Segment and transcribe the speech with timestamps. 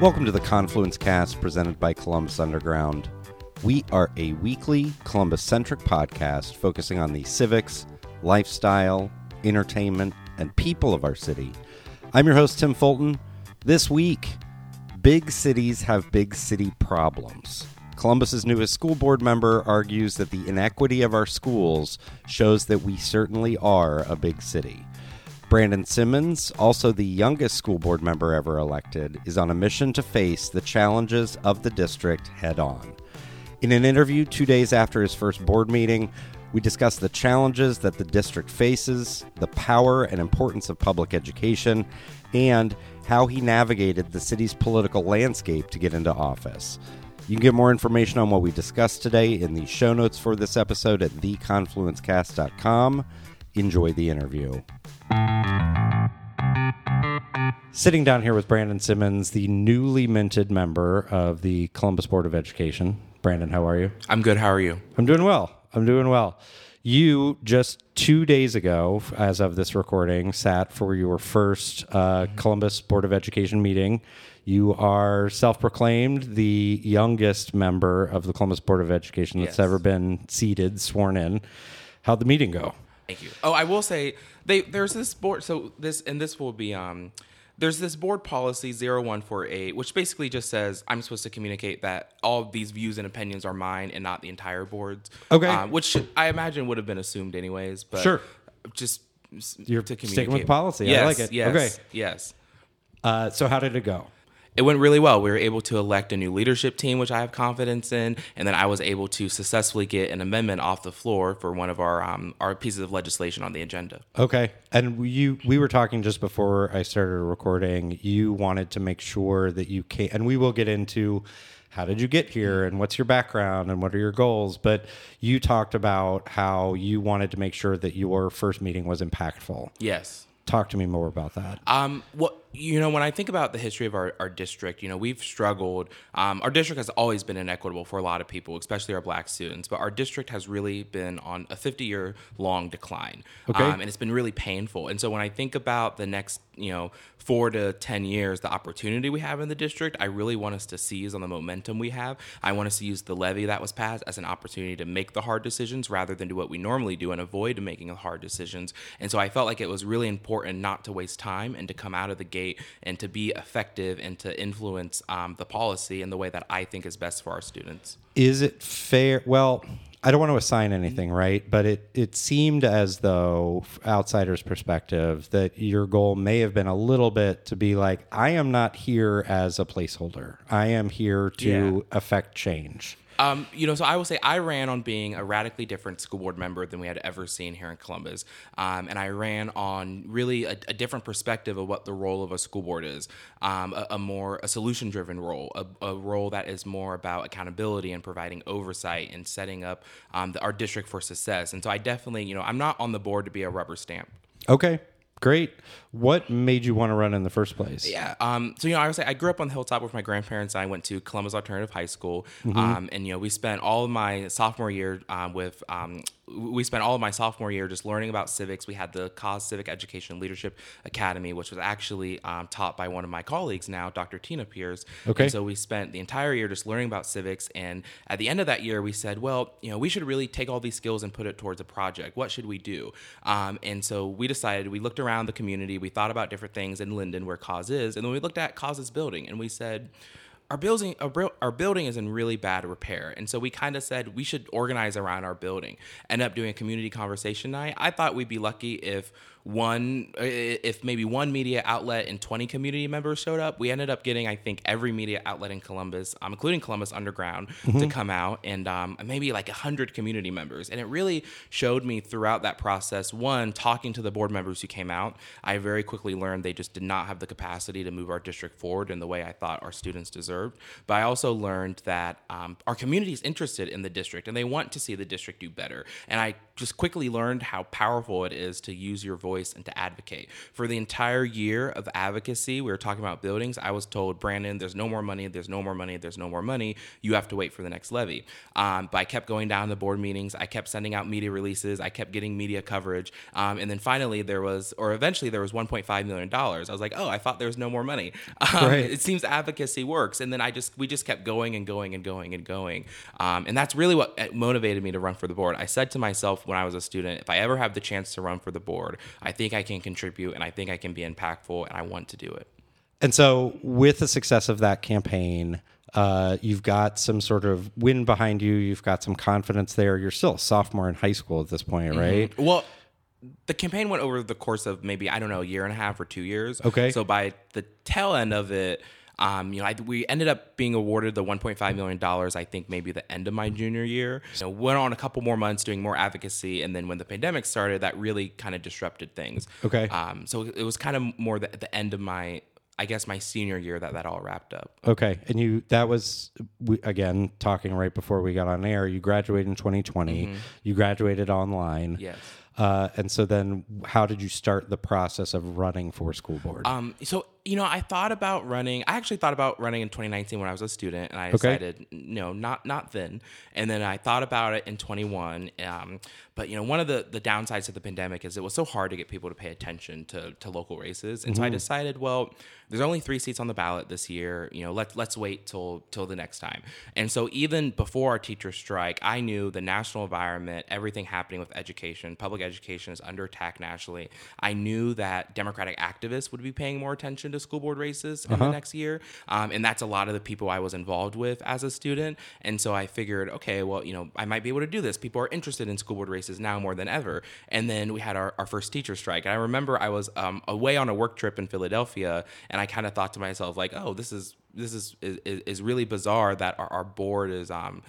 [0.00, 3.10] Welcome to the Confluence Cast presented by Columbus Underground.
[3.62, 7.86] We are a weekly Columbus centric podcast focusing on the civics,
[8.22, 9.10] lifestyle,
[9.44, 11.52] entertainment, and people of our city.
[12.14, 13.18] I'm your host, Tim Fulton.
[13.66, 14.28] This week,
[15.02, 17.66] big cities have big city problems.
[17.96, 21.98] Columbus's newest school board member argues that the inequity of our schools
[22.28, 24.84] shows that we certainly are a big city.
[25.48, 30.02] Brandon Simmons, also the youngest school board member ever elected, is on a mission to
[30.02, 32.94] face the challenges of the district head on.
[33.62, 36.12] In an interview two days after his first board meeting,
[36.52, 41.86] we discuss the challenges that the district faces, the power and importance of public education,
[42.34, 42.76] and
[43.06, 46.78] how he navigated the city's political landscape to get into office.
[47.28, 50.36] You can get more information on what we discussed today in the show notes for
[50.36, 53.04] this episode at theconfluencecast.com.
[53.54, 54.62] Enjoy the interview.
[57.72, 62.34] Sitting down here with Brandon Simmons, the newly minted member of the Columbus Board of
[62.34, 63.00] Education.
[63.22, 63.90] Brandon, how are you?
[64.08, 64.36] I'm good.
[64.36, 64.80] How are you?
[64.96, 65.50] I'm doing well.
[65.74, 66.38] I'm doing well.
[66.84, 72.80] You just two days ago, as of this recording, sat for your first uh, Columbus
[72.80, 74.00] Board of Education meeting.
[74.48, 79.64] You are self proclaimed the youngest member of the Columbus Board of Education that's Yes.
[79.64, 81.40] ever been seated, sworn in.
[82.02, 82.72] How'd the meeting go?
[83.08, 83.30] Thank you.
[83.42, 85.42] Oh, I will say they there's this board.
[85.42, 87.10] So this and this will be um.
[87.58, 92.44] There's this board policy 0148, which basically just says I'm supposed to communicate that all
[92.44, 95.10] these views and opinions are mine and not the entire board's.
[95.32, 95.48] Okay.
[95.48, 98.20] Um, which I imagine would have been assumed anyways, but Sure.
[98.74, 99.00] just
[99.56, 100.40] You're to sticking communicate.
[100.40, 100.86] with policy.
[100.86, 101.32] I Yes, like it.
[101.32, 101.48] Yes.
[101.56, 101.82] Okay.
[101.92, 102.34] Yes.
[103.02, 104.06] Uh, so, how did it go?
[104.56, 105.20] It went really well.
[105.20, 108.46] We were able to elect a new leadership team, which I have confidence in, and
[108.46, 111.80] then I was able to successfully get an amendment off the floor for one of
[111.80, 114.00] our um, our pieces of legislation on the agenda.
[114.18, 114.52] Okay.
[114.72, 117.98] And you we were talking just before I started recording.
[118.02, 121.24] You wanted to make sure that you came and we will get into
[121.76, 124.86] how did you get here and what's your background and what are your goals, but
[125.20, 129.68] you talked about how you wanted to make sure that your first meeting was impactful.
[129.78, 130.26] Yes.
[130.46, 131.58] Talk to me more about that.
[131.66, 134.88] Um, what you know, when I think about the history of our, our district, you
[134.88, 135.88] know, we've struggled.
[136.14, 139.28] Um, our district has always been inequitable for a lot of people, especially our black
[139.28, 139.68] students.
[139.68, 143.62] But our district has really been on a 50 year long decline, Okay.
[143.62, 144.88] um, and it's been really painful.
[144.88, 148.50] And so when I think about the next, you know, four to 10 years, the
[148.50, 151.78] opportunity we have in the district, I really want us to seize on the momentum
[151.78, 152.16] we have.
[152.42, 155.12] I want us to use the levy that was passed as an opportunity to make
[155.12, 158.72] the hard decisions rather than do what we normally do and avoid making hard decisions.
[159.00, 161.74] And so I felt like it was really important not to waste time and to
[161.74, 162.45] come out of the gate
[162.82, 166.64] and to be effective and to influence um, the policy in the way that I
[166.64, 167.98] think is best for our students.
[168.14, 169.22] Is it fair?
[169.26, 169.64] Well,
[170.04, 171.42] I don't want to assign anything, right?
[171.50, 176.76] But it, it seemed as though, outsider's perspective, that your goal may have been a
[176.76, 180.36] little bit to be like, I am not here as a placeholder.
[180.48, 181.80] I am here to Yeah.
[181.98, 182.96] affect change.
[183.18, 186.20] Um, you know, so I will say I ran on being a radically different school
[186.20, 188.24] board member than we had ever seen here in Columbus,
[188.58, 192.32] um, and I ran on really a, a different perspective of what the role of
[192.32, 193.08] a school board is,
[193.42, 197.26] um, a, a more a solution driven role, a, a role that is more about
[197.26, 201.52] accountability and providing oversight and setting up um, the, our district for success.
[201.52, 203.76] And so I definitely, you know, I'm not on the board to be a rubber
[203.76, 204.08] stamp.
[204.48, 204.80] Okay,
[205.20, 205.52] great.
[205.92, 207.88] What made you want to run in the first place?
[207.88, 208.14] Yeah.
[208.20, 210.54] Um, so you know, I was I grew up on the hilltop with my grandparents.
[210.54, 213.90] I went to Columbus Alternative High School, um, and you know, we spent all of
[213.90, 215.62] my sophomore year um, with.
[215.68, 218.66] Um, we spent all of my sophomore year just learning about civics.
[218.66, 223.04] We had the Cause Civic Education Leadership Academy, which was actually um, taught by one
[223.04, 224.18] of my colleagues now, Dr.
[224.18, 224.84] Tina Pierce.
[225.06, 225.24] Okay.
[225.24, 227.48] And so we spent the entire year just learning about civics.
[227.54, 230.26] And at the end of that year, we said, well, you know, we should really
[230.26, 232.16] take all these skills and put it towards a project.
[232.16, 232.92] What should we do?
[233.22, 236.80] Um, and so we decided, we looked around the community, we thought about different things
[236.80, 237.96] in Linden where Cause is.
[237.96, 239.88] And then we looked at Cause's building and we said,
[240.50, 243.82] our building our, our building is in really bad repair and so we kind of
[243.82, 245.76] said we should organize around our building
[246.08, 249.12] end up doing a community conversation night i thought we'd be lucky if
[249.46, 254.02] one if maybe one media outlet and 20 community members showed up we ended up
[254.02, 257.46] getting i think every media outlet in columbus um, including columbus underground
[257.78, 260.70] to come out and um, maybe like 100 community members.
[260.70, 264.66] And it really showed me throughout that process one talking to the board members who
[264.66, 268.10] came out i very quickly learned they just did not have the capacity to move
[268.10, 270.58] our district forward in the way i thought our students deserved.
[270.86, 274.44] But i also learned that um, our community is interested in the district and they
[274.44, 275.86] want to see the district do better.
[276.08, 279.64] And i just quickly learned how powerful it is to use your voice voice and
[279.64, 280.28] to advocate.
[280.52, 283.58] For the entire year of advocacy, we were talking about buildings.
[283.58, 286.42] I was told, Brandon, there's no more money, there's no more money, there's no more
[286.42, 286.76] money.
[287.02, 288.24] You have to wait for the next levy.
[288.54, 290.34] Um, but I kept going down the board meetings.
[290.34, 291.80] I kept sending out media releases.
[291.80, 293.12] I kept getting media coverage.
[293.34, 296.32] Um, and then finally, there was, or eventually, there was $1.5 million.
[296.32, 298.12] I was like, oh, I thought there was no more money.
[298.40, 298.90] Um, Right.
[298.90, 300.20] It seems advocacy works.
[300.20, 302.84] And then I just, we just kept going and going and going and going.
[303.18, 305.56] Um, and that's really what uh, motivated me to run for the board.
[305.58, 308.14] I said to myself when I was a student, if I ever have the chance
[308.14, 310.92] to run for the board, I think I can contribute and I think I can
[310.92, 312.46] be impactful and I want to do it.
[313.00, 315.60] And so, with the success of that campaign,
[315.94, 318.54] uh, you've got some sort of wind behind you.
[318.54, 319.98] You've got some confidence there.
[319.98, 322.36] You're still a sophomore in high school at this point, right?
[322.38, 322.64] Well,
[323.46, 325.76] the campaign went over the course of maybe I don't know a year and a
[325.76, 326.60] half or two years.
[326.64, 326.90] Okay.
[326.90, 328.82] So by the tail end of it,
[329.18, 332.36] um, you know, I, we ended up being awarded the 1.5 million dollars.
[332.36, 334.22] I think maybe the end of my junior year.
[334.34, 337.46] So went on a couple more months doing more advocacy, and then when the pandemic
[337.46, 339.48] started, that really kind of disrupted things.
[339.64, 339.88] Okay.
[339.88, 342.42] Um, so it was kind of more the, the end of my,
[342.78, 344.78] I guess, my senior year that that all wrapped up.
[344.86, 346.30] Okay, and you that was
[346.60, 348.86] we, again talking right before we got on air.
[348.86, 350.34] You graduated in 2020.
[350.62, 351.96] You graduated online.
[351.98, 352.18] Yes.
[352.58, 356.66] Uh, and so then, how did you start the process of running for school board?
[356.66, 358.82] Um, so you know, I thought about running.
[358.86, 361.86] I actually thought about running in 2019 when I was a student, and I decided
[361.92, 363.22] no, not not then.
[363.54, 365.50] And then I thought about it in 21.
[365.64, 366.00] Um,
[366.34, 368.64] but you know, one of the the downsides of the pandemic is it was so
[368.64, 371.98] hard to get people to pay attention to to local races, and so I decided,
[371.98, 372.34] well,
[372.68, 374.48] there's only three seats on the ballot this year.
[374.52, 376.62] You know, let's let's wait till till the next time.
[376.96, 381.54] And so even before our teacher strike, I knew the national environment, everything happening with
[381.54, 384.10] education, public education is under attack nationally.
[384.40, 388.38] I knew that Democratic activists would be paying more attention to school board races in
[388.38, 391.42] the next year, um, and that's a lot of the people I was involved with
[391.42, 392.18] as a student.
[392.42, 394.96] And so I figured, okay, well, you know, I might be able to do this.
[394.96, 397.22] People are interested in school board races now more than ever.
[397.48, 400.42] And then we had our, our first teacher strike, and I remember I was um,
[400.48, 403.72] away on a work trip in Philadelphia, and I kind of thought to myself, like,
[403.74, 407.82] oh, this is this is is, is really bizarre that our, our board is um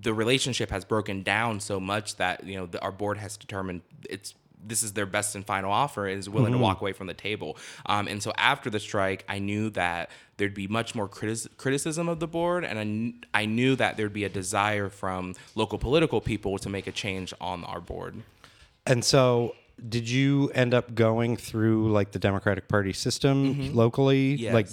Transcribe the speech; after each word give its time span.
the 0.00 0.12
relationship 0.12 0.70
has 0.70 0.84
broken 0.84 1.22
down 1.22 1.60
so 1.60 1.80
much 1.80 2.16
that 2.16 2.44
you 2.44 2.56
know 2.56 2.66
the, 2.66 2.80
our 2.82 2.92
board 2.92 3.16
has 3.18 3.36
determined 3.36 3.82
it's 4.08 4.34
this 4.66 4.82
is 4.82 4.92
their 4.94 5.06
best 5.06 5.34
and 5.34 5.44
final 5.44 5.70
offer 5.70 6.06
and 6.06 6.18
is 6.18 6.28
willing 6.28 6.52
to 6.52 6.58
walk 6.58 6.80
away 6.80 6.92
from 6.92 7.06
the 7.06 7.14
table. 7.14 7.56
Um, 7.86 8.08
and 8.08 8.22
so 8.22 8.32
after 8.38 8.70
the 8.70 8.80
strike, 8.80 9.24
I 9.28 9.38
knew 9.38 9.70
that 9.70 10.10
there'd 10.36 10.54
be 10.54 10.66
much 10.68 10.94
more 10.94 11.08
critis- 11.08 11.48
criticism 11.56 12.08
of 12.08 12.18
the 12.20 12.26
board, 12.26 12.64
and 12.64 12.78
I, 12.78 12.82
kn- 12.84 13.24
I 13.34 13.46
knew 13.46 13.76
that 13.76 13.96
there'd 13.96 14.12
be 14.12 14.24
a 14.24 14.28
desire 14.28 14.88
from 14.88 15.34
local 15.54 15.78
political 15.78 16.20
people 16.20 16.58
to 16.58 16.68
make 16.68 16.86
a 16.86 16.92
change 16.92 17.32
on 17.40 17.64
our 17.64 17.80
board. 17.80 18.22
and 18.86 19.04
so, 19.04 19.54
did 19.88 20.08
you 20.08 20.50
end 20.54 20.72
up 20.72 20.94
going 20.94 21.36
through 21.36 21.90
like 21.90 22.12
the 22.12 22.18
Democratic 22.20 22.68
Party 22.68 22.92
system 22.92 23.74
locally? 23.74 24.34
Mm-hmm. 24.34 24.42
Yes. 24.42 24.54
Like, 24.54 24.68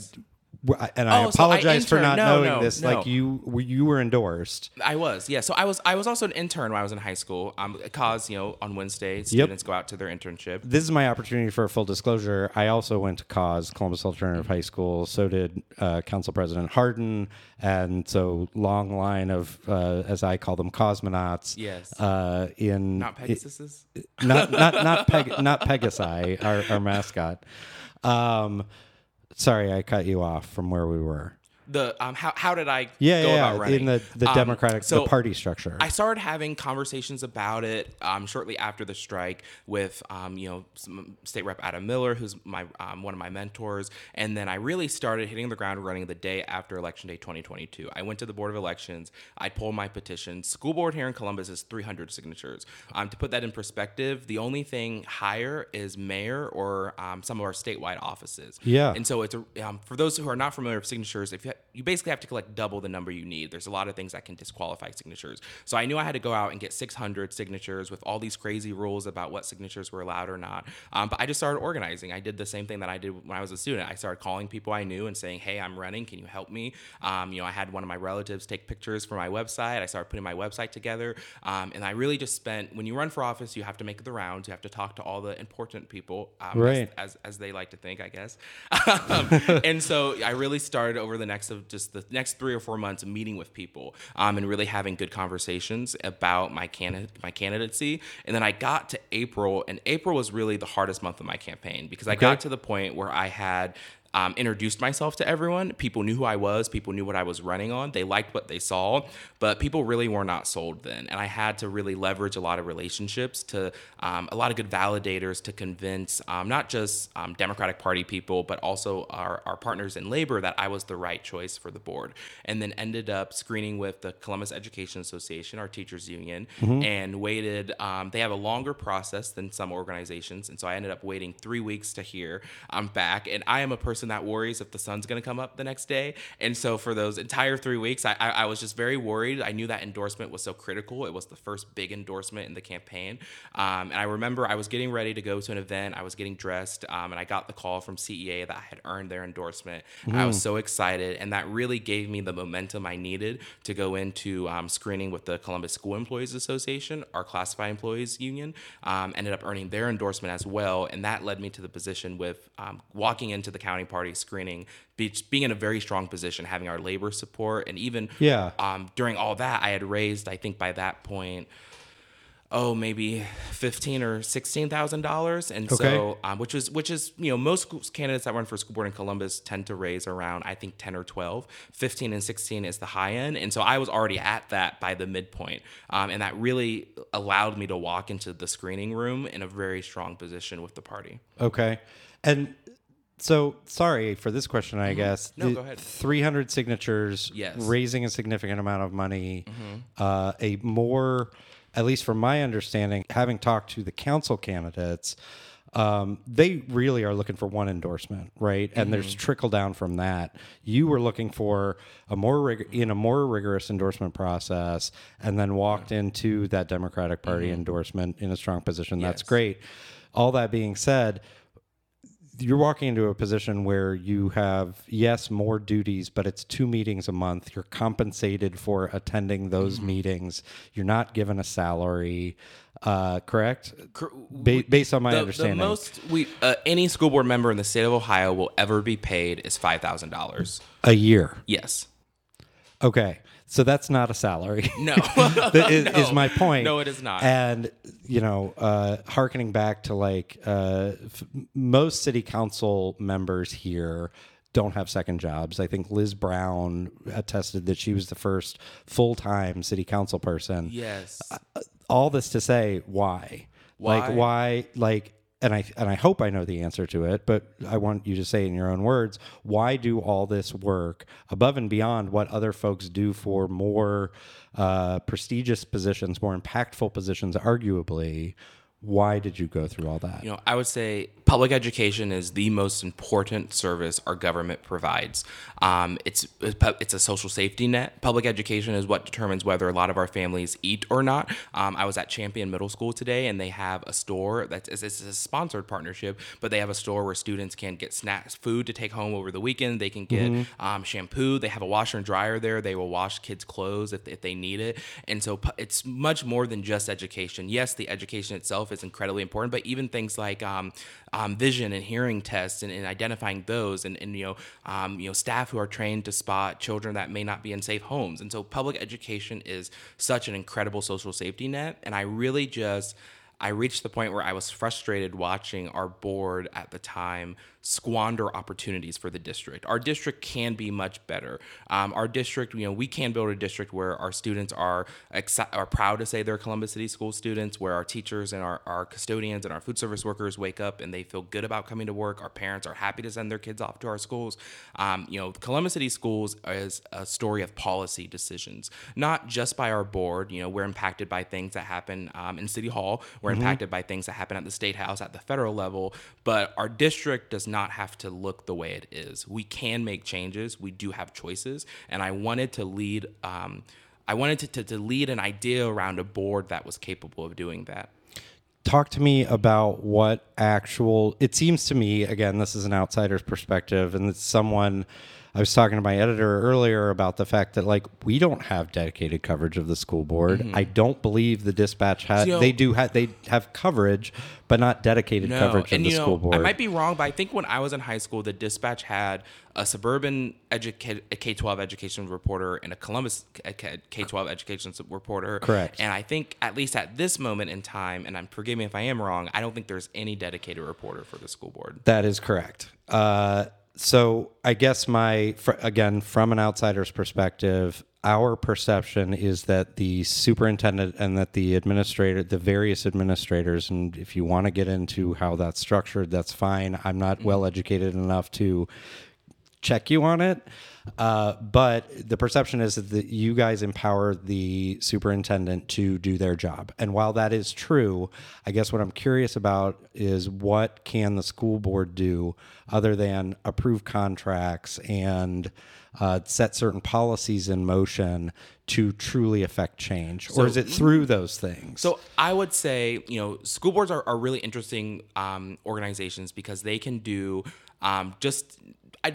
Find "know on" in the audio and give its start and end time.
8.38-8.76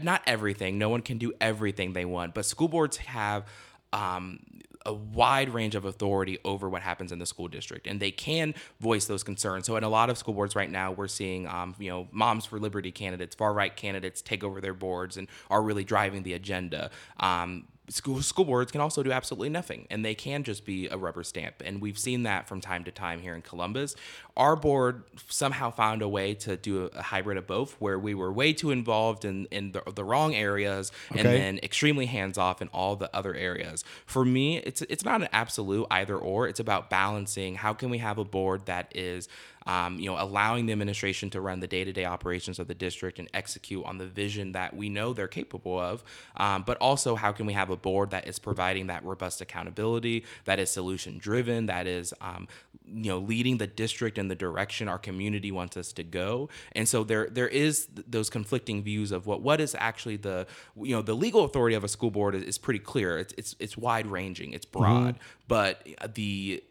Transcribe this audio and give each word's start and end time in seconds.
not 0.03 0.23
everything. 0.27 0.79
No 0.79 0.89
one 0.89 1.03
can 1.03 1.19
do 1.19 1.33
everything 1.41 1.93
they 1.93 2.05
want, 2.05 2.35
but 2.35 2.45
school 2.45 2.69
boards 2.69 2.97
have 2.99 3.45
um, 3.93 4.41
a 4.87 4.93
wide 4.93 5.53
range 5.53 5.75
of 5.75 5.85
authority 5.85 6.39
over 6.45 6.69
what 6.69 6.83
happens 6.83 7.13
in 7.13 7.19
the 7.19 7.27
school 7.27 7.49
district, 7.49 7.87
and 7.87 8.01
they 8.01 8.11
can 8.11 8.55
voice 8.81 9.07
those 9.07 9.23
concerns. 9.23 9.67
So, 9.67 9.77
in 9.77 9.85
a 9.85 9.89
lot 9.89 10.09
of 10.09 10.17
school 10.17 10.35
boards 10.35 10.55
right 10.55 10.71
now, 10.71 10.93
we're 10.93 11.09
seeing, 11.09 11.47
um, 11.47 11.75
you 11.79 11.91
know, 11.91 12.09
Moms 12.13 12.47
for 12.47 12.59
Liberty 12.59 12.93
candidates, 12.93 13.35
far 13.35 13.53
right 13.53 13.75
candidates 13.75 14.23
take 14.23 14.45
over 14.45 14.61
their 14.61 14.75
boards 14.75 15.17
and 15.17 15.29
are 15.51 15.63
really 15.63 15.85
driving 15.85 16.23
the 16.23 16.35
agenda. 16.35 16.91
Um, 17.19 17.67
school 17.89 18.21
school 18.23 18.45
boards 18.45 18.73
can 18.73 18.81
also 18.81 19.03
do 19.03 19.13
absolutely 19.13 19.49
nothing 19.49 19.87
and 19.91 20.05
they 20.05 20.15
can 20.15 20.43
just 20.43 20.65
be 20.65 20.89
a 20.89 20.97
rubber 20.97 21.23
stamp 21.23 21.63
and 21.65 21.81
we've 21.81 21.99
seen 21.99 22.25
that 22.25 22.49
from 22.49 22.61
time 22.61 22.85
to 22.85 22.91
time 22.91 23.21
here 23.21 23.35
in 23.35 23.43
Columbus 23.43 23.95
our 24.37 24.57
board 24.57 25.05
somehow 25.29 25.71
found 25.71 26.03
a 26.03 26.09
way 26.09 26.35
to 26.35 26.57
do 26.57 26.91
a, 26.95 27.03
hybrid 27.03 27.37
of 27.37 27.47
both 27.47 27.75
where 27.79 27.99
we 27.99 28.15
were 28.15 28.33
way 28.33 28.53
too 28.53 28.71
involved 28.71 29.25
in 29.25 29.47
in 29.51 29.73
the, 29.73 29.83
the 29.95 30.05
wrong 30.05 30.35
areas 30.35 30.91
okay. 31.13 31.21
and 31.21 31.29
then 31.29 31.61
extremely 31.63 32.07
hands 32.07 32.37
off 32.37 32.61
in 32.61 32.69
all 32.69 32.97
the 32.97 33.15
other 33.15 33.35
areas 33.35 33.85
for 34.05 34.25
me 34.25 34.59
it's 34.59 34.83
it's 34.83 35.05
not 35.05 35.23
an 35.23 35.29
absolute 35.33 35.87
either 35.91 36.17
or 36.17 36.49
it's 36.49 36.61
about 36.61 36.91
balancing 36.91 37.55
how 37.55 37.73
can 37.73 37.91
we 37.91 37.99
have 37.99 38.19
a 38.19 38.25
board 38.25 38.67
that 38.67 38.91
is 38.95 39.29
um, 39.67 39.99
you 39.99 40.11
know, 40.11 40.17
allowing 40.19 40.67
the 40.67 40.73
administration 40.73 41.31
to 41.31 41.41
run 41.41 41.61
the 41.61 41.67
day-to-day 41.67 42.05
operations 42.05 42.59
of 42.59 42.69
the 42.69 42.75
district 42.75 43.19
and 43.19 43.29
execute 43.35 43.85
on 43.85 43.99
the 43.99 44.07
vision 44.07 44.53
that 44.53 44.75
we 44.77 44.89
know 44.89 45.13
they're 45.13 45.29
capable 45.29 45.79
of. 45.79 46.05
Um, 46.37 46.63
but 46.67 46.77
also, 46.79 47.17
how 47.17 47.33
can 47.33 47.47
we 47.47 47.53
have 47.53 47.71
a 47.71 47.77
board 47.77 48.11
that 48.11 48.27
is 48.27 48.39
providing 48.39 48.87
that 48.87 49.05
robust 49.05 49.41
accountability, 49.41 50.25
that 50.45 50.59
is 50.59 50.71
solution-driven, 50.71 51.67
that 51.67 51.87
is, 51.87 52.15
um, 52.21 52.49
you 52.87 53.11
know, 53.11 53.19
leading 53.19 53.59
the 53.59 53.67
district 53.67 54.19
in 54.19 54.29
the 54.29 54.35
direction 54.35 54.89
our 54.89 54.99
community 54.99 55.51
wants 55.51 55.77
us 55.77 55.93
to 55.93 56.05
go. 56.05 56.49
And 56.73 56.89
so 56.89 57.05
there, 57.05 57.29
there 57.29 57.49
is 57.49 57.89
those 58.09 58.31
conflicting 58.31 58.83
views 58.83 59.13
of 59.13 59.27
what 59.27 59.43
what 59.43 59.61
is 59.61 59.75
actually 59.79 60.17
the, 60.17 60.47
you 60.81 60.95
know, 60.95 61.03
the 61.03 61.15
legal 61.15 61.45
authority 61.45 61.75
of 61.75 61.85
a 61.85 61.89
school 61.89 62.11
board 62.11 62.35
is, 62.35 62.43
is 62.43 62.59
pretty 62.59 62.79
clear. 62.79 63.19
It's 63.19 63.35
it's 63.37 63.57
it's 63.59 63.77
wide-ranging, 63.77 64.53
it's 64.53 64.67
broad, 64.67 65.15
mm-hmm. 65.15 65.45
but 65.49 65.87
the 66.15 66.63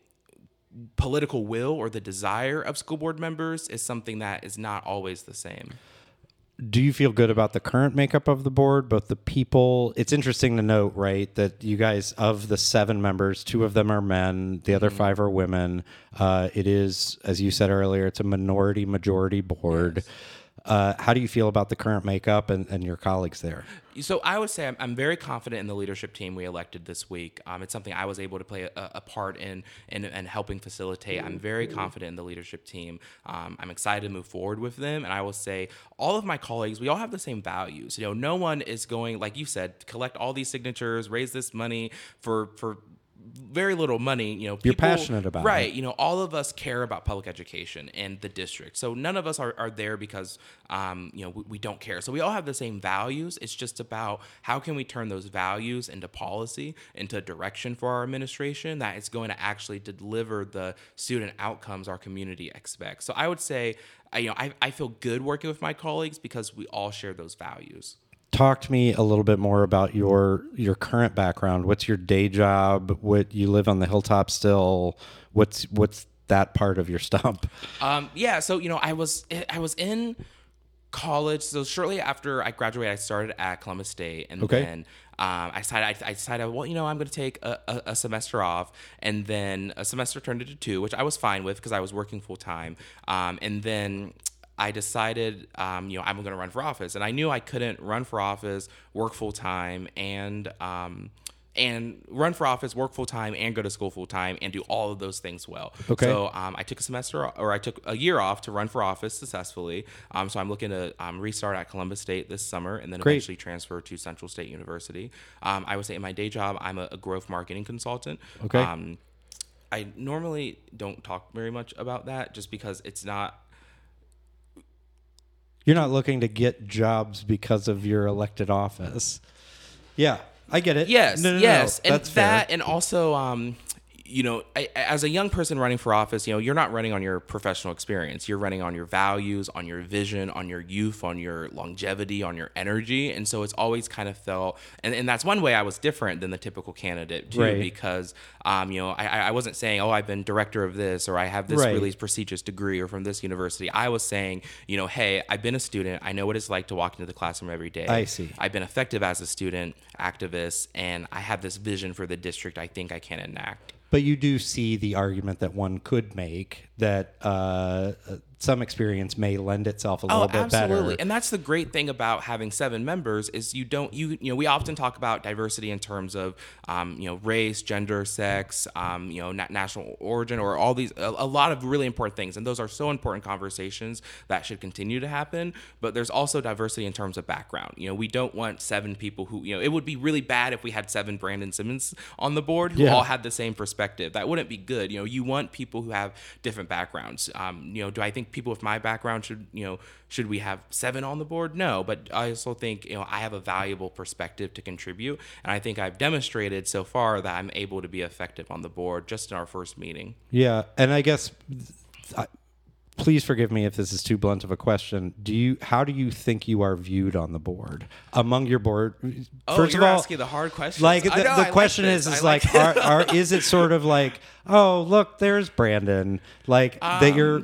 political 0.95 1.45
will 1.45 1.71
or 1.71 1.89
the 1.89 2.01
desire 2.01 2.61
of 2.61 2.77
school 2.77 2.97
board 2.97 3.19
members 3.19 3.67
is 3.69 3.81
something 3.81 4.19
that 4.19 4.43
is 4.43 4.57
not 4.57 4.85
always 4.85 5.23
the 5.23 5.33
same. 5.33 5.71
Do 6.69 6.81
you 6.81 6.93
feel 6.93 7.11
good 7.11 7.29
about 7.29 7.51
the 7.51 7.59
current 7.59 7.95
makeup 7.95 8.29
of 8.29 8.45
the 8.45 8.49
board, 8.49 8.87
both 8.87 9.09
the 9.09 9.17
people? 9.17 9.93
It's 9.97 10.13
interesting 10.13 10.55
to 10.55 10.63
note, 10.63 10.93
right, 10.95 11.33
that 11.35 11.61
you 11.61 11.75
guys, 11.75 12.13
of 12.13 12.47
the 12.47 12.55
seven 12.55 13.01
members, 13.01 13.43
two 13.43 13.65
of 13.65 13.73
them 13.73 13.91
are 13.91 14.01
men, 14.01 14.61
the 14.63 14.73
other 14.73 14.87
mm-hmm. 14.87 14.97
five 14.97 15.19
are 15.19 15.29
women. 15.29 15.83
Uh, 16.17 16.47
it 16.53 16.65
is, 16.65 17.17
as 17.25 17.41
you 17.41 17.51
said 17.51 17.69
earlier, 17.69 18.05
it's 18.05 18.21
a 18.21 18.23
minority 18.23 18.85
majority 18.85 19.41
board. 19.41 19.97
Yes. 19.97 20.09
Uh, 20.65 20.93
how 20.97 21.13
do 21.13 21.19
you 21.19 21.27
feel 21.27 21.47
about 21.47 21.69
the 21.69 21.75
current 21.75 22.03
makeup 22.03 22.49
and, 22.49 22.67
and 22.69 22.83
your 22.83 22.97
colleagues 22.97 23.41
there? 23.41 23.65
So 24.01 24.19
I 24.23 24.39
would 24.39 24.49
say 24.49 24.67
I'm, 24.67 24.75
I'm, 24.79 24.95
very 24.95 25.15
confident 25.15 25.61
in 25.61 25.67
the 25.67 25.75
leadership 25.75 26.13
team 26.13 26.35
we 26.35 26.43
elected 26.43 26.85
this 26.85 27.09
week. 27.09 27.39
Um, 27.45 27.61
it's 27.61 27.71
something 27.71 27.93
I 27.93 28.05
was 28.05 28.19
able 28.19 28.39
to 28.39 28.43
play 28.43 28.63
a, 28.63 28.91
a 28.95 29.01
part 29.01 29.37
in, 29.37 29.63
in 29.89 30.03
helping 30.25 30.59
facilitate. 30.59 31.23
I'm 31.23 31.39
very 31.39 31.67
confident 31.67 32.09
in 32.09 32.15
the 32.15 32.23
leadership 32.23 32.65
team. 32.65 32.99
Um, 33.25 33.55
I'm 33.59 33.69
excited 33.69 34.05
to 34.07 34.11
move 34.11 34.25
forward 34.25 34.59
with 34.59 34.75
them, 34.75 35.05
and 35.05 35.13
I 35.13 35.21
will 35.21 35.33
say 35.33 35.69
all 35.97 36.17
of 36.17 36.25
my 36.25 36.37
colleagues, 36.37 36.81
we 36.81 36.87
all 36.87 36.97
have 36.97 37.11
the 37.11 37.19
same 37.19 37.41
values. 37.41 37.97
You 37.97 38.05
know, 38.05 38.13
no 38.13 38.35
one 38.35 38.61
is 38.61 38.85
going 38.85 39.19
like 39.19 39.37
you 39.37 39.45
said, 39.45 39.85
collect 39.85 40.17
all 40.17 40.33
these 40.33 40.49
signatures, 40.49 41.09
raise 41.09 41.31
this 41.31 41.53
money 41.53 41.91
for 42.19 42.49
for 42.57 42.79
very 43.33 43.75
little 43.75 43.99
money, 43.99 44.33
you 44.33 44.47
know, 44.47 44.55
people, 44.55 44.67
you're 44.87 44.97
passionate 44.97 45.25
about 45.25 45.43
right. 45.43 45.69
It. 45.69 45.73
You 45.73 45.81
know, 45.81 45.91
all 45.91 46.21
of 46.21 46.33
us 46.33 46.51
care 46.51 46.83
about 46.83 47.05
public 47.05 47.27
education 47.27 47.89
and 47.93 48.19
the 48.21 48.29
district. 48.29 48.77
So 48.77 48.93
none 48.93 49.17
of 49.17 49.25
us 49.27 49.39
are, 49.39 49.55
are 49.57 49.69
there 49.69 49.97
because, 49.97 50.37
um, 50.69 51.11
you 51.13 51.23
know, 51.23 51.31
we, 51.31 51.43
we, 51.47 51.59
don't 51.59 51.79
care. 51.79 52.01
So 52.01 52.11
we 52.11 52.19
all 52.19 52.31
have 52.31 52.45
the 52.45 52.53
same 52.53 52.79
values. 52.79 53.39
It's 53.41 53.55
just 53.55 53.79
about 53.79 54.21
how 54.43 54.59
can 54.59 54.75
we 54.75 54.83
turn 54.83 55.09
those 55.09 55.25
values 55.25 55.89
into 55.89 56.07
policy, 56.07 56.75
into 56.93 57.21
direction 57.21 57.75
for 57.75 57.89
our 57.89 58.03
administration 58.03 58.79
that 58.79 58.97
is 58.97 59.09
going 59.09 59.29
to 59.29 59.41
actually 59.41 59.79
deliver 59.79 60.45
the 60.45 60.75
student 60.95 61.33
outcomes 61.39 61.87
our 61.87 61.97
community 61.97 62.51
expects. 62.53 63.05
So 63.05 63.13
I 63.15 63.27
would 63.27 63.39
say, 63.39 63.75
you 64.15 64.27
know, 64.27 64.35
I, 64.37 64.53
I 64.61 64.71
feel 64.71 64.89
good 64.89 65.21
working 65.21 65.49
with 65.49 65.61
my 65.61 65.73
colleagues 65.73 66.19
because 66.19 66.55
we 66.55 66.67
all 66.67 66.91
share 66.91 67.13
those 67.13 67.35
values 67.35 67.97
talk 68.31 68.61
to 68.61 68.71
me 68.71 68.93
a 68.93 69.01
little 69.01 69.23
bit 69.23 69.39
more 69.39 69.63
about 69.63 69.95
your 69.95 70.45
your 70.55 70.75
current 70.75 71.15
background. 71.15 71.65
What's 71.65 71.87
your 71.87 71.97
day 71.97 72.29
job? 72.29 72.97
What 73.01 73.33
you 73.33 73.49
live 73.49 73.67
on 73.67 73.79
the 73.79 73.87
hilltop 73.87 74.29
still? 74.29 74.97
What's 75.33 75.63
what's 75.71 76.07
that 76.27 76.53
part 76.53 76.77
of 76.77 76.89
your 76.89 76.99
stump? 76.99 77.49
Um, 77.81 78.09
yeah, 78.13 78.39
so 78.39 78.57
you 78.57 78.69
know, 78.69 78.77
I 78.77 78.93
was 78.93 79.25
I 79.49 79.59
was 79.59 79.73
in 79.75 80.15
college. 80.91 81.43
So 81.43 81.63
shortly 81.63 81.99
after 81.99 82.41
I 82.41 82.51
graduated, 82.51 82.93
I 82.93 82.95
started 82.95 83.39
at 83.39 83.61
Columbus 83.61 83.89
State, 83.89 84.27
and 84.29 84.43
okay. 84.43 84.63
then 84.63 84.85
um, 85.19 85.51
I 85.53 85.59
decided 85.59 86.03
I, 86.03 86.09
I, 86.09 86.13
decided 86.13 86.47
well, 86.47 86.65
you 86.65 86.73
know, 86.73 86.87
I'm 86.87 86.97
going 86.97 87.07
to 87.07 87.13
take 87.13 87.37
a, 87.43 87.59
a, 87.67 87.81
a, 87.87 87.95
semester 87.95 88.41
off, 88.41 88.71
and 88.99 89.25
then 89.25 89.73
a 89.77 89.85
semester 89.85 90.19
turned 90.19 90.41
into 90.41 90.55
two, 90.55 90.81
which 90.81 90.93
I 90.93 91.03
was 91.03 91.17
fine 91.17 91.43
with 91.43 91.57
because 91.57 91.71
I 91.71 91.79
was 91.79 91.93
working 91.93 92.21
full 92.21 92.37
time. 92.37 92.77
Um, 93.07 93.39
and 93.41 93.61
then 93.61 94.13
I 94.57 94.71
decided, 94.71 95.47
um, 95.55 95.89
you 95.89 95.97
know, 95.97 96.03
I'm 96.05 96.15
going 96.15 96.27
to 96.27 96.35
run 96.35 96.49
for 96.49 96.61
office, 96.61 96.95
and 96.95 97.03
I 97.03 97.11
knew 97.11 97.29
I 97.29 97.39
couldn't 97.39 97.79
run 97.79 98.03
for 98.03 98.21
office, 98.21 98.69
work 98.93 99.13
full 99.13 99.31
time, 99.31 99.87
and 99.97 100.51
um, 100.61 101.09
and 101.57 102.01
run 102.09 102.33
for 102.33 102.45
office, 102.45 102.75
work 102.75 102.93
full 102.93 103.05
time, 103.05 103.33
and 103.37 103.55
go 103.55 103.61
to 103.61 103.69
school 103.69 103.89
full 103.89 104.05
time, 104.05 104.37
and 104.41 104.51
do 104.51 104.61
all 104.61 104.91
of 104.91 104.99
those 104.99 105.19
things 105.19 105.47
well. 105.47 105.73
Okay. 105.89 106.05
So 106.05 106.29
um, 106.33 106.55
I 106.57 106.63
took 106.63 106.79
a 106.79 106.83
semester, 106.83 107.25
or 107.25 107.51
I 107.53 107.59
took 107.59 107.79
a 107.85 107.97
year 107.97 108.19
off 108.19 108.41
to 108.41 108.51
run 108.51 108.67
for 108.67 108.83
office 108.83 109.17
successfully. 109.17 109.85
Um, 110.11 110.29
so 110.29 110.39
I'm 110.39 110.49
looking 110.49 110.69
to 110.69 110.93
um, 110.99 111.19
restart 111.19 111.55
at 111.55 111.69
Columbus 111.69 112.01
State 112.01 112.29
this 112.29 112.41
summer, 112.41 112.77
and 112.77 112.91
then 112.91 112.99
Great. 112.99 113.13
eventually 113.13 113.37
transfer 113.37 113.79
to 113.81 113.97
Central 113.97 114.27
State 114.27 114.49
University. 114.49 115.11
Um, 115.43 115.63
I 115.67 115.77
would 115.77 115.85
say 115.85 115.95
in 115.95 116.01
my 116.01 116.11
day 116.11 116.29
job, 116.29 116.57
I'm 116.59 116.77
a, 116.77 116.89
a 116.91 116.97
growth 116.97 117.29
marketing 117.29 117.63
consultant. 117.63 118.19
Okay. 118.43 118.59
Um, 118.59 118.97
I 119.71 119.87
normally 119.95 120.59
don't 120.75 121.03
talk 121.03 121.33
very 121.33 121.51
much 121.51 121.73
about 121.77 122.05
that, 122.05 122.33
just 122.33 122.51
because 122.51 122.81
it's 122.85 123.03
not 123.03 123.39
you're 125.65 125.75
not 125.75 125.89
looking 125.91 126.21
to 126.21 126.27
get 126.27 126.67
jobs 126.67 127.23
because 127.23 127.67
of 127.67 127.85
your 127.85 128.05
elected 128.05 128.49
office. 128.49 129.19
Yeah, 129.95 130.17
I 130.51 130.59
get 130.59 130.77
it. 130.77 130.87
Yes, 130.87 131.21
no, 131.21 131.33
no, 131.33 131.39
yes, 131.39 131.81
no, 131.83 131.93
and 131.95 132.01
that, 132.03 132.07
fair. 132.07 132.45
and 132.49 132.61
also, 132.61 133.13
um, 133.13 133.55
you 134.07 134.21
know, 134.21 134.43
I, 134.55 134.69
as 134.75 135.03
a 135.03 135.09
young 135.09 135.31
person 135.31 135.57
running 135.57 135.79
for 135.79 135.91
office, 135.91 136.27
you 136.27 136.33
know, 136.33 136.37
you're 136.37 136.53
not 136.53 136.71
running 136.71 136.93
on 136.93 137.01
your 137.01 137.19
professional 137.19 137.73
experience. 137.73 138.29
You're 138.29 138.37
running 138.37 138.61
on 138.61 138.75
your 138.75 138.85
values, 138.85 139.49
on 139.49 139.65
your 139.65 139.81
vision, 139.81 140.29
on 140.29 140.47
your 140.47 140.61
youth, 140.61 141.03
on 141.03 141.17
your 141.17 141.49
longevity, 141.49 142.21
on 142.21 142.37
your 142.37 142.51
energy. 142.55 143.11
And 143.11 143.27
so 143.27 143.41
it's 143.41 143.53
always 143.53 143.87
kind 143.87 144.07
of 144.07 144.15
felt, 144.15 144.59
and, 144.83 144.93
and 144.93 145.09
that's 145.09 145.25
one 145.25 145.41
way 145.41 145.55
I 145.55 145.63
was 145.63 145.79
different 145.79 146.21
than 146.21 146.29
the 146.29 146.37
typical 146.37 146.71
candidate 146.71 147.31
too, 147.31 147.41
right. 147.41 147.59
because, 147.59 148.13
um, 148.45 148.71
you 148.71 148.79
know, 148.79 148.91
I, 148.91 149.07
I 149.07 149.31
wasn't 149.31 149.55
saying, 149.55 149.81
oh, 149.81 149.89
I've 149.89 150.05
been 150.05 150.21
director 150.21 150.63
of 150.63 150.75
this 150.75 151.09
or 151.09 151.17
I 151.17 151.25
have 151.25 151.47
this 151.47 151.59
right. 151.59 151.73
really 151.73 151.91
prestigious 151.91 152.43
degree 152.43 152.79
or 152.79 152.87
from 152.87 153.05
this 153.05 153.23
university. 153.23 153.71
I 153.71 153.89
was 153.89 154.03
saying, 154.03 154.43
you 154.67 154.77
know, 154.77 154.85
hey, 154.85 155.23
I've 155.29 155.41
been 155.41 155.55
a 155.55 155.59
student. 155.59 156.03
I 156.05 156.11
know 156.11 156.27
what 156.27 156.35
it's 156.35 156.49
like 156.49 156.67
to 156.67 156.75
walk 156.75 156.93
into 156.93 157.07
the 157.07 157.13
classroom 157.13 157.49
every 157.49 157.71
day. 157.71 157.87
I 157.87 158.05
see. 158.05 158.29
I've 158.37 158.51
been 158.51 158.63
effective 158.63 159.01
as 159.01 159.19
a 159.19 159.25
student, 159.25 159.75
activist, 159.99 160.67
and 160.75 161.07
I 161.11 161.21
have 161.21 161.41
this 161.41 161.57
vision 161.57 161.93
for 161.93 162.05
the 162.05 162.17
district 162.17 162.59
I 162.59 162.67
think 162.67 162.91
I 162.91 162.99
can 162.99 163.19
enact. 163.19 163.73
But 163.95 164.03
you 164.03 164.17
do 164.17 164.39
see 164.39 164.75
the 164.75 164.95
argument 164.95 165.39
that 165.39 165.53
one 165.53 165.79
could 165.79 166.17
make 166.17 166.67
that 166.79 167.15
uh, 167.21 167.93
some 168.37 168.61
experience 168.61 169.17
may 169.17 169.37
lend 169.37 169.65
itself 169.65 170.03
a 170.03 170.07
little 170.07 170.23
oh, 170.23 170.27
bit 170.27 170.35
absolutely. 170.35 170.59
better. 170.59 170.73
Absolutely. 170.73 170.99
And 170.99 171.11
that's 171.11 171.29
the 171.29 171.37
great 171.37 171.71
thing 171.71 171.89
about 171.89 172.23
having 172.23 172.51
seven 172.51 172.83
members 172.83 173.29
is 173.29 173.53
you 173.53 173.63
don't 173.63 173.93
you 173.93 174.17
you 174.19 174.31
know 174.31 174.35
we 174.35 174.45
often 174.45 174.75
talk 174.75 174.97
about 174.97 175.23
diversity 175.23 175.71
in 175.71 175.79
terms 175.79 176.15
of 176.15 176.35
um, 176.67 176.97
you 176.99 177.05
know 177.05 177.15
race, 177.23 177.61
gender, 177.61 178.03
sex, 178.03 178.67
um, 178.75 179.09
you 179.09 179.21
know 179.21 179.31
na- 179.31 179.47
national 179.49 179.95
origin, 179.99 180.39
or 180.39 180.57
all 180.57 180.73
these 180.73 180.91
a, 180.97 181.13
a, 181.17 181.25
lot 181.25 181.51
of 181.51 181.63
really 181.63 181.85
important 181.85 182.15
things, 182.15 182.35
and 182.35 182.45
those 182.45 182.59
are 182.59 182.67
so 182.67 182.89
important 182.89 183.23
conversations 183.23 184.01
that 184.27 184.45
should 184.45 184.59
continue 184.59 184.99
to 184.99 185.07
happen. 185.07 185.53
But 185.79 185.93
there's 185.93 186.09
also 186.09 186.41
diversity 186.41 186.85
in 186.85 186.93
terms 186.93 187.17
of 187.17 187.25
background. 187.25 187.75
You 187.77 187.87
know, 187.87 187.95
we 187.95 188.07
don't 188.07 188.35
want 188.35 188.61
seven 188.61 188.95
people 188.95 189.25
who 189.25 189.43
you 189.43 189.55
know 189.55 189.61
it 189.61 189.71
would 189.71 189.85
be 189.85 189.95
really 189.95 190.21
bad 190.21 190.51
if 190.53 190.61
we 190.63 190.71
had 190.71 190.91
seven 190.91 191.17
Brandon 191.17 191.51
Simmons 191.51 191.95
on 192.19 192.35
the 192.35 192.41
board 192.41 192.73
who 192.73 192.83
yeah. 192.83 192.93
all 192.93 193.03
had 193.03 193.23
the 193.23 193.31
same 193.31 193.53
perspective. 193.53 194.13
That 194.13 194.27
wouldn't 194.27 194.49
be 194.49 194.57
good. 194.57 194.91
You 194.91 194.99
know, 194.99 195.05
you 195.05 195.23
want 195.23 195.53
people 195.53 195.81
who 195.81 195.91
have 195.91 196.13
different 196.43 196.67
backgrounds. 196.67 197.29
Um, 197.33 197.71
you 197.73 197.81
know, 197.81 197.89
do 197.89 198.01
I 198.01 198.11
think 198.11 198.24
think 198.25 198.33
people 198.33 198.49
with 198.49 198.63
my 198.63 198.79
background 198.79 199.25
should, 199.25 199.47
you 199.53 199.63
know, 199.63 199.79
should 200.07 200.27
we 200.27 200.39
have 200.39 200.59
seven 200.69 201.03
on 201.03 201.19
the 201.19 201.25
board? 201.25 201.55
No, 201.55 201.83
but 201.83 202.09
I 202.13 202.29
also 202.29 202.53
think, 202.53 202.85
you 202.85 202.95
know, 202.95 203.05
I 203.09 203.19
have 203.19 203.33
a 203.33 203.39
valuable 203.39 203.89
perspective 203.89 204.53
to 204.55 204.61
contribute. 204.61 205.19
And 205.43 205.51
I 205.51 205.59
think 205.59 205.79
I've 205.79 205.97
demonstrated 205.97 206.67
so 206.67 206.83
far 206.83 207.21
that 207.21 207.35
I'm 207.35 207.51
able 207.53 207.81
to 207.81 207.87
be 207.87 208.01
effective 208.01 208.49
on 208.51 208.61
the 208.61 208.69
board 208.69 209.07
just 209.07 209.31
in 209.31 209.37
our 209.37 209.45
first 209.45 209.77
meeting. 209.77 210.15
Yeah, 210.31 210.63
and 210.77 210.91
I 210.91 211.01
guess 211.01 211.31
I, 212.17 212.27
please 212.97 213.23
forgive 213.23 213.51
me 213.51 213.65
if 213.65 213.75
this 213.75 213.91
is 213.91 214.01
too 214.01 214.17
blunt 214.17 214.43
of 214.43 214.51
a 214.51 214.57
question. 214.57 215.13
Do 215.21 215.33
you 215.33 215.57
how 215.61 215.83
do 215.83 215.91
you 215.91 216.11
think 216.11 216.47
you 216.47 216.61
are 216.61 216.75
viewed 216.75 217.15
on 217.15 217.33
the 217.33 217.39
board 217.39 217.87
among 218.13 218.47
your 218.47 218.59
board? 218.59 218.95
Oh, 219.47 219.55
First 219.55 219.73
you're 219.73 219.83
of 219.83 219.89
all, 219.89 219.99
asking 219.99 220.17
the 220.17 220.25
hard 220.25 220.51
questions. 220.51 220.81
like 220.81 221.03
the, 221.03 221.09
know, 221.09 221.35
the 221.35 221.41
like 221.43 221.51
question 221.51 221.85
this. 221.85 222.07
is 222.07 222.13
is 222.13 222.21
I 222.21 222.25
like 222.25 222.53
like, 222.53 222.77
are, 222.77 222.79
are 222.79 223.15
is 223.15 223.31
it 223.31 223.43
sort 223.43 223.71
of 223.71 223.83
like 223.85 224.19
oh 224.47 224.83
look 224.83 225.17
there's 225.19 225.49
Brandon 225.49 226.21
like 226.47 226.79
that 226.79 227.03
um, 227.03 227.17
you're 227.17 227.43